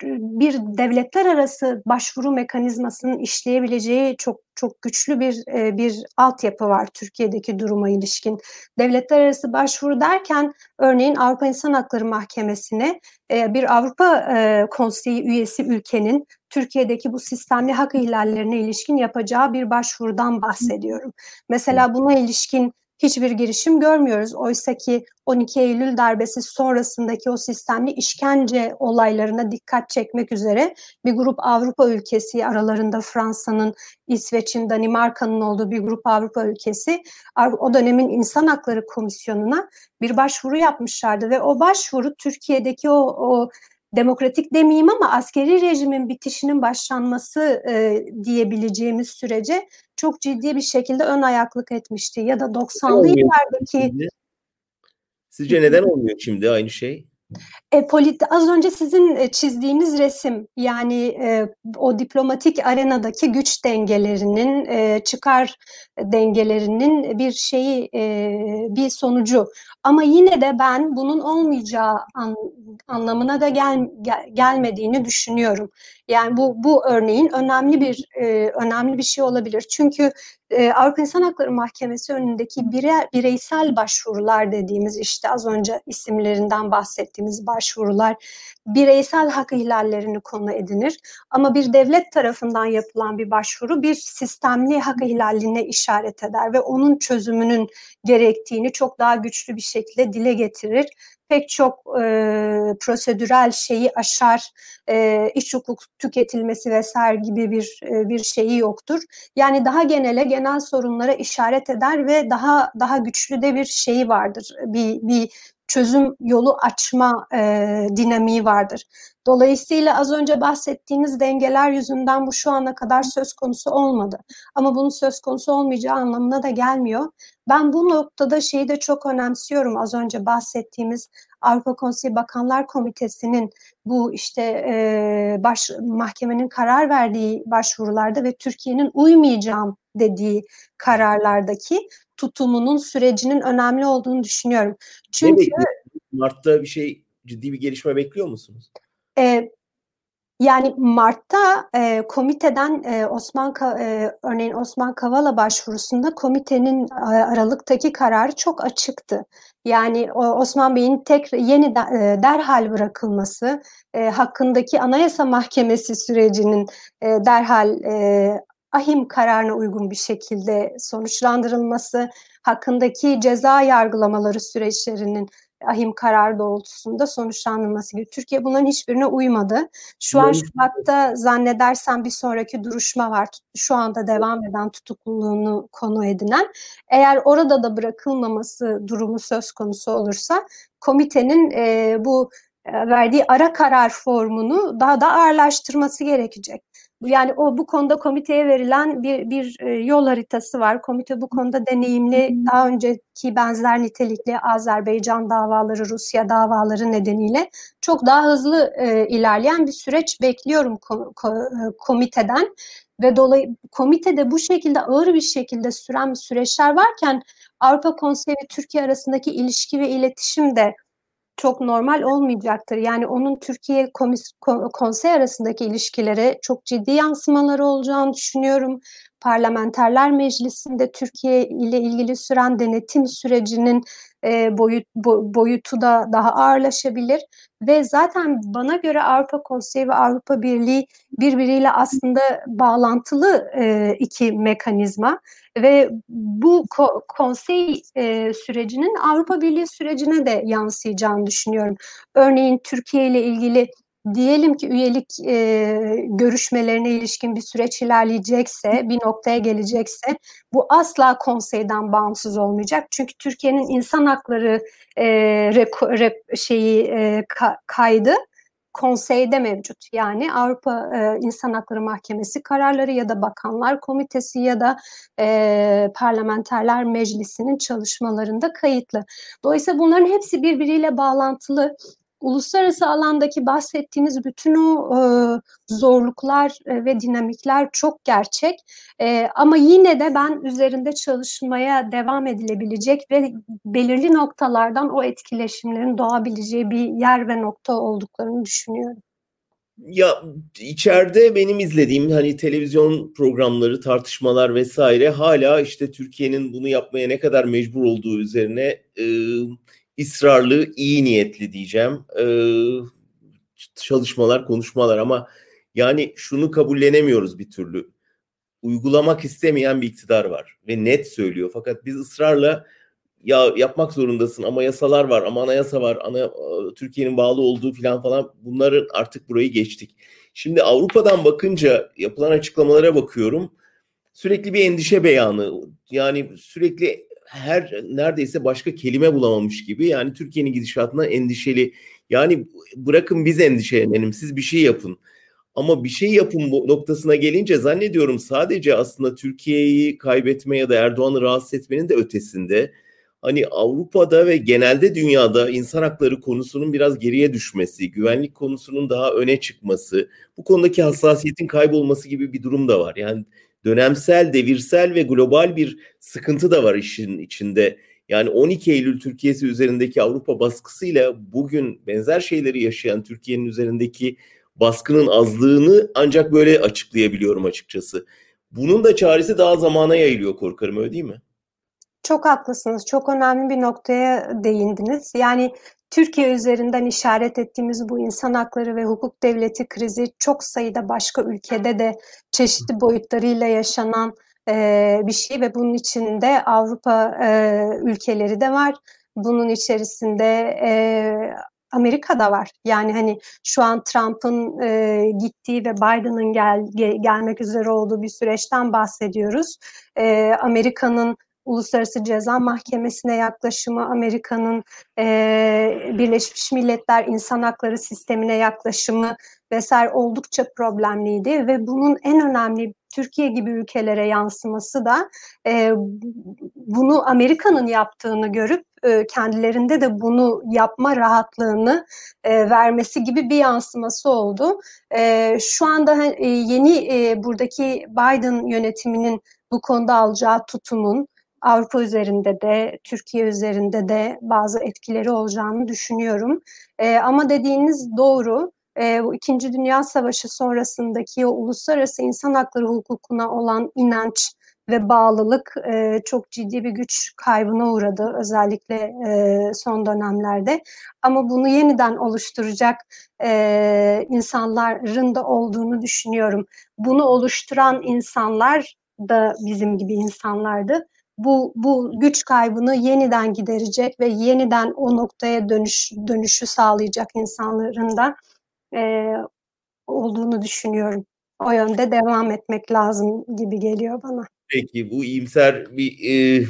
bir 0.04 0.54
devletler 0.54 1.26
arası 1.26 1.82
başvuru 1.86 2.32
mekanizmasının 2.32 3.20
işleyebileceği 3.20 4.18
çok 4.18 4.40
çok 4.56 4.82
güçlü 4.82 5.20
bir 5.20 5.44
e, 5.54 5.78
bir 5.78 5.96
altyapı 6.18 6.66
var 6.66 6.88
Türkiye'deki 6.94 7.60
duruma 7.60 7.90
ilişkin. 7.90 8.38
Devletler 8.80 9.20
arası 9.20 9.54
başvuru 9.54 10.02
derken 10.02 10.54
örneğin 10.80 11.16
Avrupa 11.16 11.48
İnsan 11.48 11.74
Hakları 11.74 12.06
Mahkemesi'ne 12.06 13.00
e, 13.32 13.54
bir 13.54 13.78
Avrupa 13.78 14.18
e, 14.18 14.66
Konseyi 14.72 15.24
üyesi 15.24 15.64
ülkenin 15.64 16.28
Türkiye'deki 16.50 17.14
bu 17.14 17.20
sistemli 17.20 17.74
hak 17.74 17.96
ihlallerine 17.96 18.60
ilişkin 18.60 18.98
yapacağı 18.98 19.54
bir 19.54 19.70
başvurudan 19.70 20.42
bahsediyorum. 20.42 21.14
Mesela 21.50 21.94
buna 21.94 22.14
ilişkin 22.14 22.74
hiçbir 23.00 23.32
girişim 23.32 23.80
görmüyoruz. 23.80 24.36
Oysa 24.36 24.74
ki 24.78 25.06
12 25.26 25.60
Eylül 25.60 25.98
darbesi 25.98 26.42
sonrasındaki 26.42 27.30
o 27.30 27.38
sistemli 27.38 27.92
işkence 27.92 28.76
olaylarına 28.80 29.52
dikkat 29.52 29.90
çekmek 29.90 30.32
üzere 30.32 30.76
bir 31.06 31.14
grup 31.14 31.40
Avrupa 31.40 31.90
ülkesi 31.90 32.46
aralarında 32.46 33.02
Fransa'nın, 33.02 33.74
İsveç'in, 34.08 34.70
Danimarka'nın 34.70 35.42
olduğu 35.42 35.72
bir 35.72 35.80
grup 35.80 36.08
Avrupa 36.08 36.46
ülkesi 36.46 37.04
o 37.60 37.74
dönemin 37.74 38.10
İnsan 38.10 38.48
Hakları 38.48 38.86
Komisyonu'na 38.86 39.70
bir 40.02 40.18
başvuru 40.18 40.58
yapmışlardı 40.58 41.30
ve 41.30 41.42
o 41.42 41.60
başvuru 41.60 42.16
Türkiye'deki 42.16 42.90
o, 42.90 42.98
o 42.98 43.50
demokratik 43.96 44.54
demeyeyim 44.54 44.90
ama 44.90 45.12
askeri 45.12 45.62
rejimin 45.62 46.10
bitişinin 46.10 46.62
başlanması 46.62 47.64
e, 47.70 48.06
diyebileceğimiz 48.24 49.10
sürece 49.10 49.68
çok 49.96 50.22
ciddi 50.22 50.56
bir 50.56 50.62
şekilde 50.62 51.04
ön 51.04 51.22
ayaklık 51.22 51.72
etmişti. 51.72 52.20
Ya 52.20 52.40
da 52.40 52.46
90'lı 52.46 53.08
yıllardaki... 53.08 54.10
Sizce 55.30 55.62
neden 55.62 55.84
olmuyor 55.84 56.20
şimdi 56.20 56.50
aynı 56.50 56.70
şey? 56.70 57.08
E, 57.72 57.88
polit 57.88 58.24
az 58.30 58.50
önce 58.50 58.72
sizin 58.72 59.16
e, 59.16 59.32
çizdiğiniz 59.32 60.00
resim 60.00 60.48
yani 60.58 61.04
e, 61.06 61.54
o 61.78 62.00
diplomatik 62.00 62.68
arenadaki 62.68 63.32
güç 63.32 63.66
dengelerinin 63.66 64.66
e, 64.66 65.04
çıkar 65.04 65.56
dengelerinin 66.00 67.20
bir 67.20 67.32
şeyi 67.32 67.90
e, 67.94 68.32
bir 68.70 68.90
sonucu 68.90 69.48
ama 69.84 70.04
yine 70.04 70.42
de 70.42 70.60
ben 70.60 70.96
bunun 70.96 71.20
olmayacağı 71.20 71.98
an, 72.16 72.36
anlamına 72.88 73.42
da 73.42 73.50
gel, 73.50 73.80
gel, 74.02 74.26
gelmediğini 74.34 75.06
düşünüyorum. 75.06 75.70
Yani 76.08 76.38
bu 76.38 76.64
bu 76.64 76.86
örneğin 76.86 77.30
önemli 77.34 77.82
bir 77.82 78.06
e, 78.16 78.26
önemli 78.50 78.98
bir 78.98 79.04
şey 79.04 79.24
olabilir 79.24 79.66
çünkü 79.70 80.12
e, 80.50 80.72
Avrupa 80.72 81.02
İnsan 81.02 81.22
Hakları 81.22 81.52
Mahkemesi 81.52 82.14
önündeki 82.14 82.72
bire, 82.72 83.10
bireysel 83.14 83.76
başvurular 83.76 84.52
dediğimiz 84.52 84.98
işte 84.98 85.30
az 85.30 85.46
önce 85.46 85.82
isimlerinden 85.86 86.72
bahsettiğimiz 86.72 87.48
başvurular 87.48 88.16
bireysel 88.66 89.30
hak 89.30 89.54
ihlallerini 89.54 90.20
konu 90.22 90.52
edinir. 90.54 91.00
Ama 91.30 91.56
bir 91.56 91.74
devlet 91.74 92.12
tarafından 92.12 92.66
yapılan 92.66 93.18
bir 93.18 93.32
başvuru 93.32 93.82
bir 93.82 93.96
sistemli 93.96 94.80
hak 94.80 94.98
ihlaline 95.04 95.66
işaret 95.66 96.24
eder 96.24 96.54
ve 96.54 96.60
onun 96.60 96.98
çözümünün 96.98 97.68
gerektiğini 98.06 98.72
çok 98.72 99.00
daha 99.00 99.16
güçlü 99.16 99.56
bir 99.56 99.62
şekilde 99.62 100.14
dile 100.14 100.34
getirir 100.34 100.88
pek 101.30 101.50
çok 101.50 101.80
e, 102.02 102.02
prosedürel 102.82 103.52
şeyi 103.52 103.92
aşar, 103.96 104.52
e, 104.90 105.28
iç 105.36 105.54
hukuk 105.54 105.80
tüketilmesi 106.00 106.72
vesaire 106.72 107.22
gibi 107.22 107.52
bir 107.52 107.80
e, 107.84 108.10
bir 108.10 108.20
şeyi 108.20 108.58
yoktur. 108.58 109.02
Yani 109.36 109.66
daha 109.66 109.84
genele, 109.84 110.24
genel 110.24 110.60
sorunlara 110.60 111.14
işaret 111.14 111.70
eder 111.70 112.08
ve 112.08 112.30
daha 112.30 112.72
daha 112.80 112.98
güçlü 112.98 113.42
de 113.42 113.56
bir 113.56 113.66
şeyi 113.66 114.08
vardır. 114.10 114.50
Bir 114.66 115.00
bir 115.02 115.30
çözüm 115.68 116.16
yolu 116.20 116.58
açma 116.62 117.28
e, 117.34 117.88
dinamiği 117.96 118.46
vardır. 118.46 118.84
Dolayısıyla 119.28 120.00
az 120.00 120.12
önce 120.12 120.42
bahsettiğiniz 120.42 121.20
dengeler 121.20 121.72
yüzünden 121.72 122.28
bu 122.28 122.34
şu 122.34 122.52
ana 122.52 122.76
kadar 122.76 123.04
söz 123.04 123.34
konusu 123.34 123.72
olmadı. 123.72 124.20
Ama 124.56 124.76
bunun 124.76 124.90
söz 124.90 125.22
konusu 125.22 125.52
olmayacağı 125.52 125.96
anlamına 125.96 126.44
da 126.44 126.50
gelmiyor. 126.50 127.12
Ben 127.50 127.74
bu 127.74 127.90
noktada 127.90 128.42
şeyi 128.42 128.68
de 128.68 128.80
çok 128.80 129.06
önemsiyorum. 129.06 129.78
Az 129.78 129.94
önce 129.94 130.26
bahsettiğimiz 130.26 131.10
Avrupa 131.42 131.76
Konseyi 131.76 132.16
Bakanlar 132.16 132.68
Komitesi'nin 132.68 133.50
bu 133.86 134.14
işte 134.14 134.42
e, 134.42 135.38
baş 135.44 135.72
mahkemenin 135.82 136.48
karar 136.48 136.90
verdiği 136.90 137.44
başvurularda 137.46 138.24
ve 138.24 138.36
Türkiye'nin 138.36 138.92
uymayacağım 138.94 139.78
dediği 139.96 140.46
kararlardaki 140.78 141.88
tutumunun 142.18 142.78
sürecinin 142.78 143.42
önemli 143.42 143.86
olduğunu 143.86 144.24
düşünüyorum. 144.24 144.76
Çünkü 145.12 145.46
Mart'ta 146.12 146.62
bir 146.62 146.68
şey 146.68 147.04
ciddi 147.26 147.54
bir 147.54 147.60
gelişme 147.60 147.96
bekliyor 147.96 148.28
musunuz? 148.28 148.72
E, 149.20 149.50
yani 150.40 150.74
Mart'ta 150.78 151.70
e, 151.76 152.04
komiteden 152.08 152.84
e, 152.84 153.08
Osman 153.08 153.54
e, 153.80 154.12
örneğin 154.24 154.54
Osman 154.54 154.96
Kavala 154.96 155.38
başvurusunda 155.38 156.16
komitenin 156.16 156.88
e, 156.88 157.06
Aralık'taki 157.06 157.92
kararı 157.92 158.32
çok 158.32 158.66
açıktı. 158.66 159.26
Yani 159.66 160.12
o, 160.14 160.26
Osman 160.26 160.76
Bey'in 160.76 161.04
tek 161.04 161.34
yeni 161.34 161.76
de, 161.76 161.80
e, 161.80 162.24
derhal 162.24 162.72
bırakılması, 162.72 163.62
e, 163.94 164.10
hakkındaki 164.10 164.82
Anayasa 164.82 165.26
Mahkemesi 165.26 165.96
sürecinin 165.96 166.68
e, 167.02 167.08
derhal 167.08 167.84
e, 167.84 168.42
ahim 168.72 169.08
kararına 169.08 169.54
uygun 169.54 169.92
bir 169.92 169.96
şekilde 169.96 170.76
sonuçlandırılması, 170.80 172.10
hakkındaki 172.44 173.20
ceza 173.22 173.62
yargılamaları 173.62 174.40
süreçlerinin 174.40 175.30
ahim 175.66 175.94
karar 175.94 176.40
doğrultusunda 176.40 177.08
sonuçlandırılması 177.08 177.96
gibi. 177.96 178.10
Türkiye 178.10 178.44
bunların 178.44 178.66
hiçbirine 178.66 179.06
uymadı. 179.06 179.70
Şu 180.00 180.20
an 180.20 180.32
Şubat'ta 180.32 181.16
zannedersem 181.16 182.04
bir 182.04 182.10
sonraki 182.10 182.64
duruşma 182.64 183.12
var. 183.12 183.30
Şu 183.56 183.76
anda 183.76 184.08
devam 184.08 184.46
eden 184.46 184.70
tutukluluğunu 184.70 185.70
konu 185.72 186.06
edinen. 186.06 186.48
Eğer 186.90 187.22
orada 187.26 187.64
da 187.64 187.78
bırakılmaması 187.78 188.82
durumu 188.88 189.20
söz 189.20 189.52
konusu 189.52 189.92
olursa 189.92 190.48
komitenin 190.82 191.52
e, 191.52 191.96
bu 192.00 192.30
e, 192.66 192.72
verdiği 192.72 193.26
ara 193.28 193.54
karar 193.54 193.90
formunu 193.90 194.80
daha 194.80 195.02
da 195.02 195.12
ağırlaştırması 195.12 196.04
gerekecek. 196.04 196.64
Yani 197.06 197.34
o 197.34 197.58
bu 197.58 197.66
konuda 197.66 197.96
komiteye 197.96 198.48
verilen 198.48 199.04
bir, 199.04 199.30
bir 199.30 199.58
e, 199.60 199.70
yol 199.70 200.08
haritası 200.08 200.60
var. 200.60 200.82
Komite 200.82 201.22
bu 201.22 201.30
konuda 201.30 201.66
deneyimli, 201.66 202.46
daha 202.52 202.68
önceki 202.68 203.36
benzer 203.36 203.82
nitelikli 203.82 204.40
Azerbaycan 204.40 205.30
davaları, 205.30 205.90
Rusya 205.90 206.30
davaları 206.30 206.92
nedeniyle 206.92 207.50
çok 207.82 208.06
daha 208.06 208.24
hızlı 208.24 208.74
e, 208.78 209.08
ilerleyen 209.08 209.68
bir 209.68 209.72
süreç 209.72 210.22
bekliyorum 210.22 210.74
e, 210.74 211.30
komiteden. 211.80 212.56
Ve 213.02 213.16
dolayı 213.16 213.56
komitede 213.72 214.32
bu 214.32 214.40
şekilde 214.40 214.82
ağır 214.82 215.14
bir 215.14 215.22
şekilde 215.22 215.72
süren 215.72 216.14
süreçler 216.14 216.76
varken 216.76 217.22
Avrupa 217.60 217.96
Konseyi 217.96 218.36
ve 218.44 218.48
Türkiye 218.50 218.84
arasındaki 218.84 219.32
ilişki 219.32 219.80
ve 219.80 219.90
iletişim 219.90 220.56
de 220.56 220.76
çok 221.38 221.62
normal 221.62 222.02
olmayacaktır. 222.02 222.78
Yani 222.78 223.08
onun 223.08 223.40
Türkiye 223.40 223.90
komis, 223.94 224.32
konsey 224.74 225.12
arasındaki 225.12 225.66
ilişkilere 225.66 226.40
çok 226.42 226.66
ciddi 226.66 226.92
yansımaları 226.92 227.66
olacağını 227.66 228.14
düşünüyorum. 228.14 228.80
Parlamenterler 229.22 230.12
Meclisi'nde 230.12 230.92
Türkiye 230.92 231.48
ile 231.48 231.80
ilgili 231.80 232.16
süren 232.16 232.60
denetim 232.60 233.08
sürecinin 233.08 233.84
e, 234.26 234.58
boyut, 234.58 234.84
bo, 234.96 235.34
boyutu 235.34 235.82
da 235.82 236.06
daha 236.14 236.32
ağırlaşabilir 236.32 237.22
ve 237.62 237.84
zaten 237.84 238.40
bana 238.44 238.76
göre 238.76 239.04
Avrupa 239.04 239.44
Konseyi 239.44 239.88
ve 239.88 239.94
Avrupa 239.94 240.42
Birliği 240.42 240.88
birbiriyle 241.20 241.72
aslında 241.72 242.20
bağlantılı 242.48 243.52
e, 243.56 243.96
iki 244.00 244.32
mekanizma 244.32 245.20
ve 245.58 245.90
bu 246.10 246.66
ko- 246.66 247.02
konsey 247.08 247.82
e, 247.96 248.34
sürecinin 248.34 248.96
Avrupa 248.96 249.42
Birliği 249.42 249.68
sürecine 249.68 250.26
de 250.26 250.42
yansıyacağını 250.46 251.26
düşünüyorum. 251.26 251.76
Örneğin 252.16 252.62
Türkiye 252.64 253.08
ile 253.08 253.22
ilgili 253.22 253.68
diyelim 254.16 254.54
ki 254.54 254.68
üyelik 254.70 255.20
e, 255.26 256.06
görüşmelerine 256.08 256.90
ilişkin 256.90 257.36
bir 257.36 257.42
süreç 257.42 257.82
ilerleyecekse, 257.82 258.82
bir 258.90 258.96
noktaya 259.06 259.38
gelecekse 259.38 260.18
bu 260.54 260.66
asla 260.70 261.18
konseyden 261.18 261.92
bağımsız 261.92 262.38
olmayacak. 262.38 262.88
Çünkü 262.92 263.14
Türkiye'nin 263.14 263.68
insan 263.70 264.06
hakları 264.06 264.62
e, 264.98 265.06
reko, 265.56 265.90
rep, 265.90 266.38
şeyi 266.38 266.84
e, 266.84 267.26
ka, 267.30 267.58
kaydı 267.68 268.16
konseyde 268.78 269.40
mevcut. 269.40 269.78
Yani 269.94 270.34
Avrupa 270.34 270.90
e, 270.96 271.20
İnsan 271.22 271.54
Hakları 271.54 271.82
Mahkemesi 271.82 272.44
kararları 272.44 272.92
ya 272.92 273.10
da 273.10 273.22
Bakanlar 273.22 273.80
Komitesi 273.80 274.40
ya 274.40 274.60
da 274.60 274.78
e, 275.20 275.90
Parlamenterler 275.96 276.84
Meclisi'nin 276.84 277.58
çalışmalarında 277.58 278.54
kayıtlı. 278.54 279.06
Dolayısıyla 279.44 279.80
bunların 279.80 280.08
hepsi 280.08 280.44
birbiriyle 280.44 280.98
bağlantılı 280.98 281.76
uluslararası 282.22 282.88
alandaki 282.88 283.46
bahsettiğiniz 283.46 284.26
bütün 284.26 284.56
o 284.56 284.98
e, 284.98 285.02
zorluklar 285.68 286.58
e, 286.66 286.86
ve 286.86 287.00
dinamikler 287.00 287.70
çok 287.74 288.06
gerçek. 288.06 288.60
E, 289.02 289.28
ama 289.36 289.58
yine 289.58 290.00
de 290.00 290.16
ben 290.16 290.42
üzerinde 290.44 290.92
çalışmaya 290.92 291.92
devam 291.92 292.28
edilebilecek 292.28 293.02
ve 293.12 293.34
belirli 293.66 294.14
noktalardan 294.14 294.90
o 294.96 295.04
etkileşimlerin 295.04 295.98
doğabileceği 295.98 296.70
bir 296.70 296.86
yer 297.02 297.28
ve 297.28 297.42
nokta 297.42 297.74
olduklarını 297.74 298.46
düşünüyorum. 298.46 298.98
Ya 299.86 300.24
içeride 300.60 301.36
benim 301.36 301.60
izlediğim 301.60 302.12
hani 302.12 302.38
televizyon 302.38 303.14
programları, 303.14 303.82
tartışmalar 303.82 304.56
vesaire 304.56 305.10
hala 305.10 305.62
işte 305.62 305.92
Türkiye'nin 305.92 306.54
bunu 306.54 306.68
yapmaya 306.68 307.08
ne 307.08 307.20
kadar 307.20 307.46
mecbur 307.46 307.84
olduğu 307.84 308.20
üzerine 308.20 308.82
e, 309.00 309.06
ısrarlı, 310.00 310.74
iyi 310.76 311.04
niyetli 311.04 311.54
diyeceğim 311.54 312.06
e, 312.20 312.26
çalışmalar, 313.76 314.46
konuşmalar 314.46 314.98
ama 314.98 315.28
yani 315.76 316.14
şunu 316.16 316.52
kabullenemiyoruz 316.52 317.40
bir 317.40 317.50
türlü. 317.50 317.90
Uygulamak 318.62 319.26
istemeyen 319.26 319.82
bir 319.82 319.88
iktidar 319.88 320.26
var 320.26 320.58
ve 320.68 320.84
net 320.84 321.08
söylüyor. 321.08 321.50
Fakat 321.54 321.86
biz 321.86 321.96
ısrarla 321.96 322.66
ya 323.24 323.54
yapmak 323.58 323.94
zorundasın 323.94 324.44
ama 324.44 324.64
yasalar 324.64 325.06
var 325.06 325.24
ama 325.24 325.44
anayasa 325.44 325.82
var. 325.82 325.98
Ana, 326.02 326.32
Türkiye'nin 326.76 327.18
bağlı 327.18 327.42
olduğu 327.42 327.74
falan 327.74 328.02
falan 328.02 328.34
bunların 328.42 328.88
artık 328.94 329.30
burayı 329.30 329.52
geçtik. 329.52 329.96
Şimdi 330.34 330.64
Avrupa'dan 330.64 331.26
bakınca 331.26 331.92
yapılan 331.98 332.32
açıklamalara 332.32 332.96
bakıyorum. 332.96 333.52
Sürekli 334.14 334.54
bir 334.54 334.66
endişe 334.66 335.04
beyanı. 335.04 335.62
Yani 335.92 336.30
sürekli 336.38 337.07
her 337.28 337.84
neredeyse 337.90 338.44
başka 338.44 338.76
kelime 338.76 339.14
bulamamış 339.14 339.66
gibi. 339.66 339.88
Yani 339.88 340.14
Türkiye'nin 340.14 340.54
gidişatına 340.54 341.06
endişeli. 341.06 341.74
Yani 342.10 342.48
bırakın 342.76 343.26
biz 343.26 343.40
endişelenelim, 343.40 344.14
siz 344.14 344.36
bir 344.36 344.42
şey 344.42 344.62
yapın. 344.62 344.98
Ama 345.56 345.84
bir 345.84 345.90
şey 345.90 346.14
yapın 346.14 346.52
bu 346.52 346.68
noktasına 346.68 347.16
gelince 347.16 347.58
zannediyorum 347.58 348.20
sadece 348.20 348.76
aslında 348.76 349.16
Türkiye'yi 349.16 349.98
kaybetme 349.98 350.58
ya 350.58 350.70
da 350.70 350.76
Erdoğan'ı 350.76 351.22
rahatsız 351.22 351.54
etmenin 351.54 351.90
de 351.90 351.96
ötesinde 351.96 352.72
hani 353.22 353.48
Avrupa'da 353.48 354.28
ve 354.28 354.38
genelde 354.38 354.96
dünyada 354.96 355.50
insan 355.50 355.84
hakları 355.84 356.22
konusunun 356.22 356.74
biraz 356.74 357.00
geriye 357.00 357.34
düşmesi, 357.34 357.92
güvenlik 357.92 358.36
konusunun 358.36 358.90
daha 358.90 359.12
öne 359.12 359.40
çıkması, 359.40 360.10
bu 360.38 360.44
konudaki 360.44 360.84
hassasiyetin 360.84 361.48
kaybolması 361.48 362.10
gibi 362.10 362.34
bir 362.34 362.44
durum 362.44 362.68
da 362.68 362.80
var. 362.80 362.96
Yani 362.96 363.26
dönemsel, 363.66 364.34
devirsel 364.34 364.94
ve 364.94 365.02
global 365.02 365.56
bir 365.56 365.78
sıkıntı 366.00 366.52
da 366.52 366.64
var 366.64 366.76
işin 366.76 367.18
içinde. 367.18 367.78
Yani 368.10 368.30
12 368.30 368.72
Eylül 368.72 369.00
Türkiye'si 369.00 369.46
üzerindeki 369.46 370.02
Avrupa 370.02 370.40
baskısıyla 370.40 371.34
bugün 371.34 371.82
benzer 371.88 372.20
şeyleri 372.20 372.64
yaşayan 372.64 373.04
Türkiye'nin 373.04 373.46
üzerindeki 373.46 374.18
baskının 374.56 375.08
azlığını 375.08 375.92
ancak 375.96 376.34
böyle 376.34 376.60
açıklayabiliyorum 376.60 377.46
açıkçası. 377.46 378.06
Bunun 378.52 378.84
da 378.84 378.96
çaresi 378.96 379.38
daha 379.38 379.56
zamana 379.56 379.96
yayılıyor 379.96 380.36
korkarım 380.36 380.78
öyle 380.78 380.94
değil 380.94 381.04
mi? 381.04 381.22
Çok 382.04 382.26
haklısınız. 382.26 382.86
Çok 382.86 383.10
önemli 383.10 383.50
bir 383.50 383.62
noktaya 383.62 384.32
değindiniz. 384.44 385.14
Yani 385.16 385.52
Türkiye 385.90 386.34
üzerinden 386.34 386.86
işaret 386.86 387.40
ettiğimiz 387.40 387.90
bu 387.90 388.00
insan 388.00 388.34
hakları 388.34 388.76
ve 388.76 388.86
hukuk 388.86 389.24
devleti 389.24 389.68
krizi 389.68 390.06
çok 390.20 390.44
sayıda 390.44 390.90
başka 390.90 391.22
ülkede 391.22 391.80
de 391.80 391.96
çeşitli 392.32 392.82
boyutlarıyla 392.82 393.48
yaşanan 393.48 394.14
e, 394.50 395.00
bir 395.04 395.14
şey 395.14 395.42
ve 395.42 395.56
bunun 395.56 395.74
içinde 395.74 396.44
Avrupa 396.44 397.18
e, 397.24 397.62
ülkeleri 397.84 398.42
de 398.42 398.52
var. 398.52 398.76
Bunun 399.16 399.50
içerisinde 399.50 400.60
e, 400.64 400.72
Amerika'da 401.72 402.32
var. 402.32 402.50
Yani 402.66 402.94
hani 402.94 403.20
şu 403.44 403.64
an 403.64 403.84
Trump'ın 403.84 404.62
e, 404.62 405.12
gittiği 405.12 405.66
ve 405.66 405.74
Biden'ın 405.74 406.34
gel, 406.34 406.60
gel, 406.76 406.94
gelmek 407.02 407.42
üzere 407.42 407.70
olduğu 407.70 408.02
bir 408.02 408.10
süreçten 408.10 408.74
bahsediyoruz. 408.74 409.58
E, 409.98 410.34
Amerika'nın 410.42 411.18
Uluslararası 411.48 412.04
Ceza 412.04 412.40
Mahkemesi'ne 412.40 413.16
yaklaşımı, 413.16 413.86
Amerika'nın 413.86 414.64
e, 415.00 415.06
Birleşmiş 415.98 416.52
Milletler 416.52 417.06
İnsan 417.06 417.42
Hakları 417.42 417.78
Sistemi'ne 417.78 418.34
yaklaşımı 418.34 419.16
vesaire 419.52 419.92
oldukça 419.92 420.46
problemliydi 420.58 421.48
ve 421.48 421.68
bunun 421.68 421.98
en 422.04 422.30
önemli 422.30 422.74
Türkiye 422.96 423.28
gibi 423.28 423.52
ülkelere 423.52 424.08
yansıması 424.08 424.86
da 424.86 425.10
e, 425.48 425.72
bunu 426.56 427.10
Amerika'nın 427.10 427.68
yaptığını 427.68 428.28
görüp 428.28 428.66
e, 428.84 429.08
kendilerinde 429.08 429.82
de 429.82 430.02
bunu 430.02 430.42
yapma 430.52 430.96
rahatlığını 430.96 431.86
e, 432.24 432.50
vermesi 432.50 433.04
gibi 433.04 433.30
bir 433.30 433.38
yansıması 433.38 434.10
oldu. 434.10 434.60
E, 434.96 435.38
şu 435.42 435.66
anda 435.66 436.06
e, 436.06 436.28
yeni 436.28 436.78
e, 436.94 437.24
buradaki 437.24 437.86
Biden 437.90 438.48
yönetiminin 438.48 439.22
bu 439.52 439.62
konuda 439.62 439.96
alacağı 439.96 440.46
tutumun 440.46 441.08
Avrupa 441.42 441.84
üzerinde 441.84 442.42
de 442.42 442.80
Türkiye 442.84 443.26
üzerinde 443.26 443.90
de 443.90 444.20
bazı 444.22 444.60
etkileri 444.60 445.12
olacağını 445.12 445.68
düşünüyorum. 445.68 446.42
E, 446.80 446.98
ama 446.98 447.30
dediğiniz 447.30 447.98
doğru. 447.98 448.52
E, 448.80 449.04
bu 449.04 449.16
İkinci 449.16 449.54
Dünya 449.54 449.84
Savaşı 449.84 450.30
sonrasındaki 450.30 451.28
o 451.28 451.30
uluslararası 451.30 452.02
insan 452.02 452.34
hakları 452.34 452.68
hukukuna 452.68 453.32
olan 453.32 453.72
inanç 453.76 454.34
ve 454.70 454.90
bağlılık 454.90 455.54
e, 455.74 456.02
çok 456.06 456.32
ciddi 456.32 456.64
bir 456.64 456.70
güç 456.70 457.12
kaybına 457.18 457.72
uğradı 457.72 458.14
özellikle 458.20 458.76
e, 459.08 459.52
son 459.54 459.86
dönemlerde. 459.86 460.64
Ama 461.02 461.30
bunu 461.30 461.48
yeniden 461.48 461.98
oluşturacak 461.98 462.76
e, 463.24 464.06
insanların 464.10 465.16
da 465.16 465.24
olduğunu 465.24 465.82
düşünüyorum. 465.82 466.46
Bunu 466.78 467.04
oluşturan 467.04 467.82
insanlar 467.84 468.76
da 469.00 469.34
bizim 469.46 469.78
gibi 469.78 469.94
insanlardı 469.94 470.88
bu 471.18 471.54
bu 471.56 472.00
güç 472.00 472.26
kaybını 472.26 472.76
yeniden 472.76 473.34
giderecek 473.34 474.00
ve 474.00 474.08
yeniden 474.08 474.74
o 474.76 474.98
noktaya 474.98 475.50
dönüş 475.50 475.92
dönüşü 476.08 476.48
sağlayacak 476.48 477.08
insanların 477.16 477.98
da 477.98 478.16
e, 478.76 479.14
olduğunu 479.88 480.42
düşünüyorum. 480.42 481.06
O 481.40 481.52
yönde 481.52 481.92
devam 481.92 482.32
etmek 482.32 482.72
lazım 482.72 483.26
gibi 483.38 483.60
geliyor 483.60 484.04
bana. 484.04 484.24
Peki 484.48 484.92
bu 484.92 485.04
iyimser 485.04 485.78
bir 485.78 485.98
e, 486.10 486.46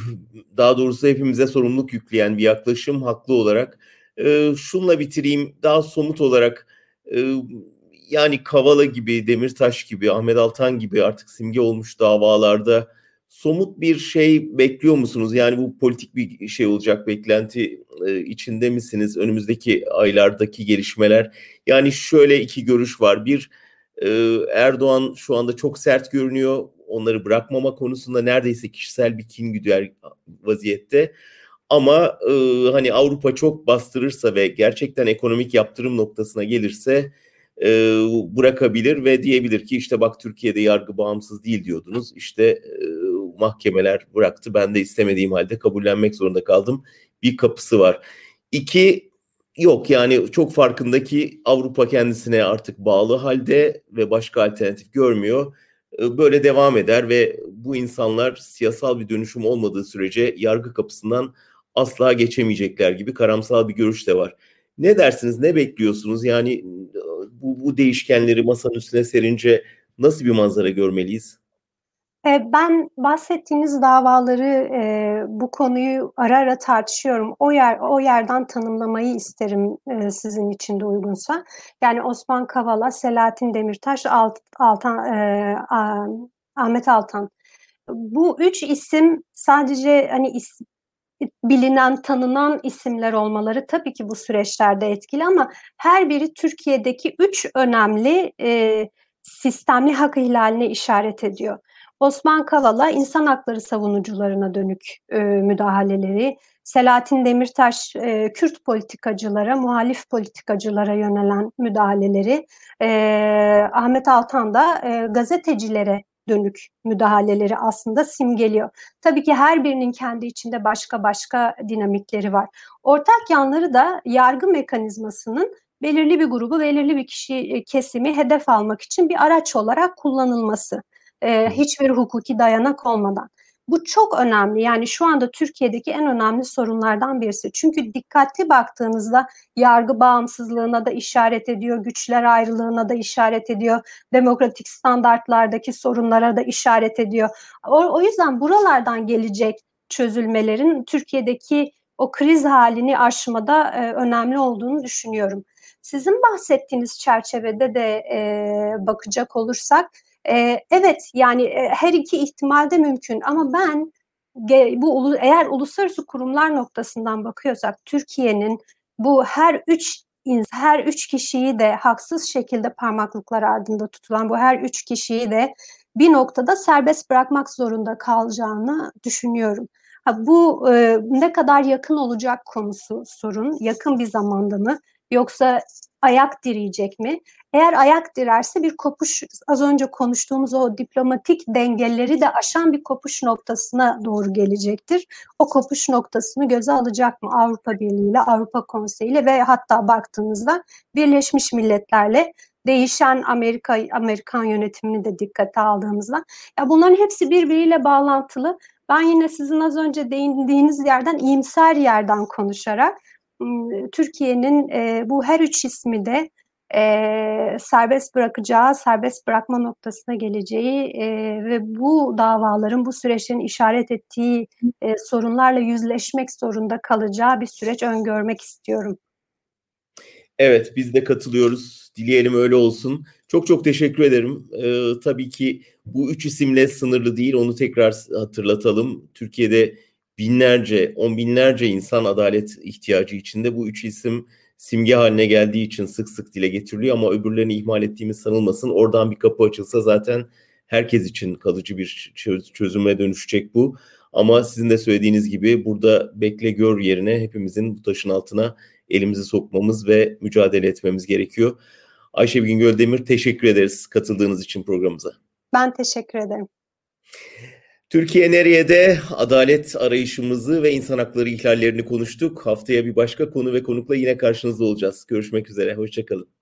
daha 0.57 0.77
doğrusu 0.77 1.07
hepimize 1.07 1.47
sorumluluk 1.47 1.93
yükleyen 1.93 2.37
bir 2.37 2.43
yaklaşım 2.43 3.03
haklı 3.03 3.33
olarak. 3.33 3.79
E, 4.17 4.55
şunla 4.57 4.99
bitireyim 4.99 5.55
daha 5.63 5.81
somut 5.81 6.21
olarak 6.21 6.67
e, 7.15 7.33
yani 8.09 8.43
Kavala 8.43 8.85
gibi, 8.85 9.27
Demirtaş 9.27 9.83
gibi, 9.83 10.11
Ahmet 10.11 10.37
Altan 10.37 10.79
gibi 10.79 11.03
artık 11.03 11.29
simge 11.29 11.61
olmuş 11.61 11.99
davalarda 11.99 12.96
somut 13.29 13.79
bir 13.79 13.99
şey 13.99 14.57
bekliyor 14.57 14.95
musunuz? 14.95 15.33
Yani 15.35 15.57
bu 15.57 15.77
politik 15.77 16.15
bir 16.15 16.47
şey 16.47 16.65
olacak 16.65 17.07
beklenti 17.07 17.83
e, 18.07 18.19
içinde 18.19 18.69
misiniz? 18.69 19.17
Önümüzdeki 19.17 19.89
aylardaki 19.91 20.65
gelişmeler. 20.65 21.35
Yani 21.67 21.91
şöyle 21.91 22.41
iki 22.41 22.65
görüş 22.65 23.01
var. 23.01 23.25
Bir 23.25 23.49
e, 24.01 24.37
Erdoğan 24.53 25.13
şu 25.17 25.35
anda 25.35 25.55
çok 25.55 25.77
sert 25.77 26.11
görünüyor. 26.11 26.69
Onları 26.87 27.25
bırakmama 27.25 27.75
konusunda 27.75 28.21
neredeyse 28.21 28.71
kişisel 28.71 29.17
bir 29.17 29.27
kin 29.27 29.53
güder 29.53 29.91
vaziyette. 30.43 31.13
Ama 31.69 32.19
e, 32.29 32.33
hani 32.71 32.93
Avrupa 32.93 33.35
çok 33.35 33.67
bastırırsa 33.67 34.35
ve 34.35 34.47
gerçekten 34.47 35.07
ekonomik 35.07 35.53
yaptırım 35.53 35.97
noktasına 35.97 36.43
gelirse 36.43 37.13
e, 37.61 37.67
bırakabilir 38.37 39.03
ve 39.03 39.23
diyebilir 39.23 39.65
ki 39.65 39.77
işte 39.77 40.01
bak 40.01 40.19
Türkiye'de 40.19 40.59
yargı 40.59 40.97
bağımsız 40.97 41.43
değil 41.43 41.63
diyordunuz. 41.63 42.13
İşte 42.15 42.43
e, 42.43 42.85
mahkemeler 43.39 44.07
bıraktı. 44.15 44.53
Ben 44.53 44.75
de 44.75 44.79
istemediğim 44.79 45.31
halde 45.31 45.59
kabullenmek 45.59 46.15
zorunda 46.15 46.43
kaldım. 46.43 46.83
Bir 47.23 47.37
kapısı 47.37 47.79
var. 47.79 48.01
İki 48.51 49.11
yok 49.57 49.89
yani 49.89 50.31
çok 50.31 50.53
farkındaki 50.53 51.41
Avrupa 51.45 51.87
kendisine 51.87 52.43
artık 52.43 52.77
bağlı 52.77 53.15
halde 53.15 53.83
ve 53.91 54.11
başka 54.11 54.43
alternatif 54.43 54.93
görmüyor. 54.93 55.53
E, 55.99 56.17
böyle 56.17 56.43
devam 56.43 56.77
eder 56.77 57.09
ve 57.09 57.39
bu 57.47 57.75
insanlar 57.75 58.35
siyasal 58.35 58.99
bir 58.99 59.09
dönüşüm 59.09 59.45
olmadığı 59.45 59.83
sürece 59.83 60.35
yargı 60.37 60.73
kapısından 60.73 61.33
asla 61.75 62.13
geçemeyecekler 62.13 62.91
gibi 62.91 63.13
karamsal 63.13 63.67
bir 63.67 63.73
görüş 63.73 64.07
de 64.07 64.15
var. 64.15 64.35
Ne 64.77 64.97
dersiniz, 64.97 65.39
ne 65.39 65.55
bekliyorsunuz? 65.55 66.25
Yani 66.25 66.63
bu, 67.31 67.63
bu 67.63 67.77
değişkenleri 67.77 68.43
masanın 68.43 68.73
üstüne 68.73 69.03
serince 69.03 69.63
nasıl 69.97 70.25
bir 70.25 70.31
manzara 70.31 70.69
görmeliyiz? 70.69 71.39
Ben 72.25 72.89
bahsettiğiniz 72.97 73.81
davaları, 73.81 74.69
eee, 74.73 75.23
bu 75.27 75.51
konuyu 75.51 76.13
ara 76.17 76.37
ara 76.37 76.57
tartışıyorum. 76.57 77.35
O 77.39 77.51
yer 77.51 77.77
o 77.81 77.99
yerden 77.99 78.47
tanımlamayı 78.47 79.15
isterim, 79.15 79.77
eee, 79.89 80.11
sizin 80.11 80.49
için 80.49 80.79
de 80.79 80.85
uygunsa. 80.85 81.43
Yani 81.83 82.01
Osman 82.03 82.47
Kavala, 82.47 82.91
Selahattin 82.91 83.53
Demirtaş, 83.53 84.05
Alt 84.05 84.37
Altan 84.59 85.13
eee, 85.13 85.57
Ahmet 86.55 86.87
Altan. 86.87 87.29
Bu 87.89 88.37
üç 88.41 88.63
isim 88.63 89.23
sadece, 89.33 90.09
hani, 90.11 90.29
is 90.29 90.59
bilinen, 91.45 92.01
tanınan 92.03 92.61
isimler 92.63 93.13
olmaları 93.13 93.67
tabii 93.67 93.93
ki 93.93 94.09
bu 94.09 94.15
süreçlerde 94.15 94.87
etkili 94.91 95.25
ama 95.25 95.51
her 95.77 96.09
biri 96.09 96.33
Türkiye'deki 96.33 97.15
üç 97.19 97.47
önemli, 97.55 98.33
sistemli 99.23 99.93
hak 99.93 100.17
ihlaline 100.17 100.67
işaret 100.67 101.23
ediyor. 101.23 101.59
Osman 101.99 102.45
Kavala 102.45 102.89
insan 102.89 103.25
hakları 103.25 103.61
savunucularına 103.61 104.53
dönük 104.53 104.97
e, 105.09 105.19
müdahaleleri, 105.19 106.37
Selahattin 106.63 107.25
Demirtaş 107.25 107.95
e, 107.95 108.33
Kürt 108.33 108.65
politikacılara, 108.65 109.55
muhalif 109.55 110.09
politikacılara 110.09 110.93
yönelen 110.93 111.51
müdahaleleri, 111.57 112.47
e, 112.81 113.69
Ahmet 113.73 114.07
Altan 114.07 114.53
da 114.53 114.81
e, 114.83 115.07
gazetecilere 115.07 116.03
dönük 116.29 116.67
müdahaleleri 116.85 117.57
aslında 117.57 118.05
simgeliyor. 118.05 118.69
Tabii 119.01 119.23
ki 119.23 119.33
her 119.33 119.63
birinin 119.63 119.91
kendi 119.91 120.25
içinde 120.25 120.63
başka 120.63 121.03
başka 121.03 121.55
dinamikleri 121.69 122.33
var. 122.33 122.49
Ortak 122.83 123.29
yanları 123.29 123.73
da 123.73 124.01
yargı 124.05 124.47
mekanizmasının 124.47 125.55
belirli 125.81 126.19
bir 126.19 126.25
grubu, 126.25 126.59
belirli 126.59 126.95
bir 126.97 127.07
kişi 127.07 127.63
kesimi 127.67 128.17
hedef 128.17 128.49
almak 128.49 128.81
için 128.81 129.09
bir 129.09 129.25
araç 129.25 129.55
olarak 129.55 129.97
kullanılması 129.97 130.81
e, 131.21 131.49
hiçbir 131.49 131.89
hukuki 131.89 132.39
dayanak 132.39 132.85
olmadan. 132.85 133.29
Bu 133.67 133.83
çok 133.83 134.19
önemli. 134.19 134.61
Yani 134.61 134.87
şu 134.87 135.05
anda 135.05 135.31
Türkiye'deki 135.31 135.91
en 135.91 136.07
önemli 136.07 136.45
sorunlardan 136.45 137.21
birisi. 137.21 137.51
Çünkü 137.51 137.93
dikkatli 137.93 138.49
baktığınızda 138.49 139.27
yargı 139.55 139.99
bağımsızlığına 139.99 140.85
da 140.85 140.91
işaret 140.91 141.49
ediyor, 141.49 141.77
güçler 141.83 142.23
ayrılığına 142.23 142.89
da 142.89 142.93
işaret 142.93 143.49
ediyor, 143.49 144.05
demokratik 144.13 144.67
standartlardaki 144.67 145.73
sorunlara 145.73 146.37
da 146.37 146.41
işaret 146.41 146.99
ediyor. 146.99 147.29
O, 147.67 147.93
o 147.93 148.01
yüzden 148.01 148.39
buralardan 148.41 149.07
gelecek 149.07 149.59
çözülmelerin 149.89 150.83
Türkiye'deki 150.83 151.71
o 151.97 152.11
kriz 152.11 152.45
halini 152.45 152.99
aşmada 152.99 153.71
e, 153.71 153.93
önemli 153.93 154.39
olduğunu 154.39 154.83
düşünüyorum. 154.83 155.43
Sizin 155.81 156.21
bahsettiğiniz 156.21 156.99
çerçevede 156.99 157.75
de 157.75 157.97
e, 157.97 158.75
bakacak 158.79 159.35
olursak 159.35 159.89
e, 160.29 160.59
evet 160.71 161.11
yani 161.13 161.43
e, 161.43 161.69
her 161.69 161.93
iki 161.93 162.17
ihtimalde 162.17 162.77
mümkün 162.77 163.21
ama 163.21 163.53
ben 163.53 163.91
bu 164.75 165.15
eğer 165.15 165.45
uluslararası 165.45 166.05
kurumlar 166.05 166.55
noktasından 166.55 167.25
bakıyorsak 167.25 167.85
Türkiye'nin 167.85 168.59
bu 168.99 169.23
her 169.23 169.63
üç 169.67 170.07
her 170.51 170.79
üç 170.79 171.07
kişiyi 171.07 171.59
de 171.59 171.75
haksız 171.75 172.29
şekilde 172.29 172.73
parmaklıklar 172.73 173.43
ardında 173.43 173.87
tutulan 173.87 174.29
bu 174.29 174.37
her 174.37 174.59
üç 174.59 174.85
kişiyi 174.85 175.31
de 175.31 175.53
bir 175.95 176.11
noktada 176.11 176.55
serbest 176.55 177.09
bırakmak 177.09 177.49
zorunda 177.49 177.97
kalacağını 177.97 178.91
düşünüyorum. 179.03 179.67
Ha, 180.05 180.17
bu 180.19 180.69
e, 180.73 180.97
ne 181.03 181.33
kadar 181.33 181.63
yakın 181.63 181.97
olacak 181.97 182.45
konusu 182.45 183.03
sorun. 183.07 183.57
Yakın 183.59 183.99
bir 183.99 184.05
zamanda 184.05 184.57
mı? 184.57 184.79
Yoksa 185.11 185.59
ayak 186.01 186.43
direyecek 186.43 186.99
mi? 186.99 187.19
Eğer 187.53 187.73
ayak 187.73 188.17
direrse 188.17 188.63
bir 188.63 188.77
kopuş, 188.77 189.23
az 189.47 189.61
önce 189.61 189.91
konuştuğumuz 189.91 190.53
o 190.53 190.77
diplomatik 190.77 191.41
dengeleri 191.47 192.21
de 192.21 192.29
aşan 192.29 192.73
bir 192.73 192.83
kopuş 192.83 193.23
noktasına 193.23 193.99
doğru 194.05 194.33
gelecektir. 194.33 195.07
O 195.39 195.47
kopuş 195.47 195.89
noktasını 195.89 196.47
göze 196.47 196.71
alacak 196.71 197.21
mı 197.21 197.29
Avrupa 197.41 197.71
Birliği 197.71 198.09
ile, 198.09 198.19
Avrupa 198.19 198.65
Konseyi 198.65 199.11
ile 199.11 199.25
ve 199.25 199.41
hatta 199.41 199.87
baktığınızda 199.87 200.63
Birleşmiş 200.95 201.53
Milletler'le 201.53 202.33
değişen 202.67 203.23
Amerika 203.27 203.77
Amerikan 203.91 204.43
yönetimini 204.43 205.05
de 205.05 205.19
dikkate 205.19 205.61
aldığımızda 205.61 206.25
ya 206.59 206.69
bunların 206.69 206.95
hepsi 206.95 207.29
birbiriyle 207.29 207.83
bağlantılı. 207.83 208.57
Ben 208.89 209.01
yine 209.01 209.29
sizin 209.29 209.59
az 209.59 209.77
önce 209.77 210.11
değindiğiniz 210.11 210.85
yerden 210.85 211.17
iyimser 211.17 211.75
yerden 211.75 212.25
konuşarak 212.25 212.97
Türkiye'nin 213.91 214.69
e, 214.69 215.09
bu 215.09 215.23
her 215.23 215.39
üç 215.39 215.65
ismi 215.65 216.05
de 216.05 216.29
e, 216.75 217.57
serbest 217.59 218.15
bırakacağı, 218.15 218.75
serbest 218.75 219.27
bırakma 219.27 219.57
noktasına 219.57 220.15
geleceği 220.15 220.83
e, 220.83 221.05
ve 221.45 221.59
bu 221.61 222.15
davaların, 222.17 222.85
bu 222.85 222.93
süreçlerin 222.93 223.39
işaret 223.39 223.91
ettiği 223.91 224.47
e, 224.81 224.95
sorunlarla 224.97 225.59
yüzleşmek 225.59 226.31
zorunda 226.31 226.79
kalacağı 226.83 227.41
bir 227.41 227.45
süreç 227.45 227.83
öngörmek 227.83 228.41
istiyorum. 228.41 228.97
Evet, 230.39 230.73
biz 230.75 230.93
de 230.93 231.03
katılıyoruz. 231.03 231.89
Dileyelim 231.95 232.33
öyle 232.33 232.55
olsun. 232.55 233.05
Çok 233.27 233.47
çok 233.47 233.63
teşekkür 233.63 234.03
ederim. 234.03 234.47
Ee, 234.63 234.99
tabii 235.03 235.29
ki 235.29 235.61
bu 235.85 236.11
üç 236.11 236.25
isimle 236.25 236.67
sınırlı 236.67 237.17
değil, 237.17 237.33
onu 237.33 237.55
tekrar 237.55 237.95
hatırlatalım. 238.15 239.07
Türkiye'de 239.13 239.75
binlerce, 240.17 240.93
on 240.95 241.17
binlerce 241.17 241.67
insan 241.67 242.05
adalet 242.05 242.57
ihtiyacı 242.61 243.15
içinde. 243.15 243.55
Bu 243.55 243.67
üç 243.67 243.85
isim 243.85 244.27
simge 244.57 244.95
haline 244.95 245.25
geldiği 245.25 245.63
için 245.63 245.85
sık 245.85 246.09
sık 246.09 246.33
dile 246.35 246.47
getiriliyor 246.47 246.95
ama 246.95 247.11
öbürlerini 247.11 247.55
ihmal 247.55 247.83
ettiğimiz 247.83 248.19
sanılmasın. 248.19 248.69
Oradan 248.69 249.11
bir 249.11 249.15
kapı 249.15 249.43
açılsa 249.43 249.81
zaten 249.81 250.25
herkes 250.67 251.05
için 251.05 251.35
kalıcı 251.35 251.77
bir 251.77 252.13
çözüme 252.53 252.99
dönüşecek 252.99 253.55
bu. 253.55 253.75
Ama 254.13 254.43
sizin 254.43 254.69
de 254.69 254.77
söylediğiniz 254.77 255.29
gibi 255.29 255.65
burada 255.65 256.11
bekle 256.21 256.51
gör 256.51 256.79
yerine 256.79 257.19
hepimizin 257.19 257.77
bu 257.77 257.81
taşın 257.81 258.09
altına 258.09 258.55
elimizi 258.89 259.23
sokmamız 259.23 259.87
ve 259.87 260.17
mücadele 260.21 260.67
etmemiz 260.67 261.05
gerekiyor. 261.05 261.59
Ayşe 262.13 262.43
Bilgin 262.43 262.59
Göldemir 262.59 263.05
teşekkür 263.05 263.47
ederiz 263.47 263.87
katıldığınız 263.87 264.43
için 264.43 264.63
programımıza. 264.63 265.11
Ben 265.53 265.73
teşekkür 265.73 266.19
ederim. 266.19 266.47
Türkiye 267.89 268.31
nereye 268.31 268.67
adalet 269.15 269.75
arayışımızı 269.75 270.63
ve 270.63 270.71
insan 270.71 270.97
hakları 270.97 271.29
ihlallerini 271.29 271.85
konuştuk. 271.85 272.45
Haftaya 272.45 272.85
bir 272.85 272.95
başka 272.95 273.29
konu 273.29 273.53
ve 273.53 273.63
konukla 273.63 273.95
yine 273.95 274.17
karşınızda 274.17 274.65
olacağız. 274.65 275.05
Görüşmek 275.07 275.49
üzere, 275.49 275.73
hoşçakalın. 275.75 276.36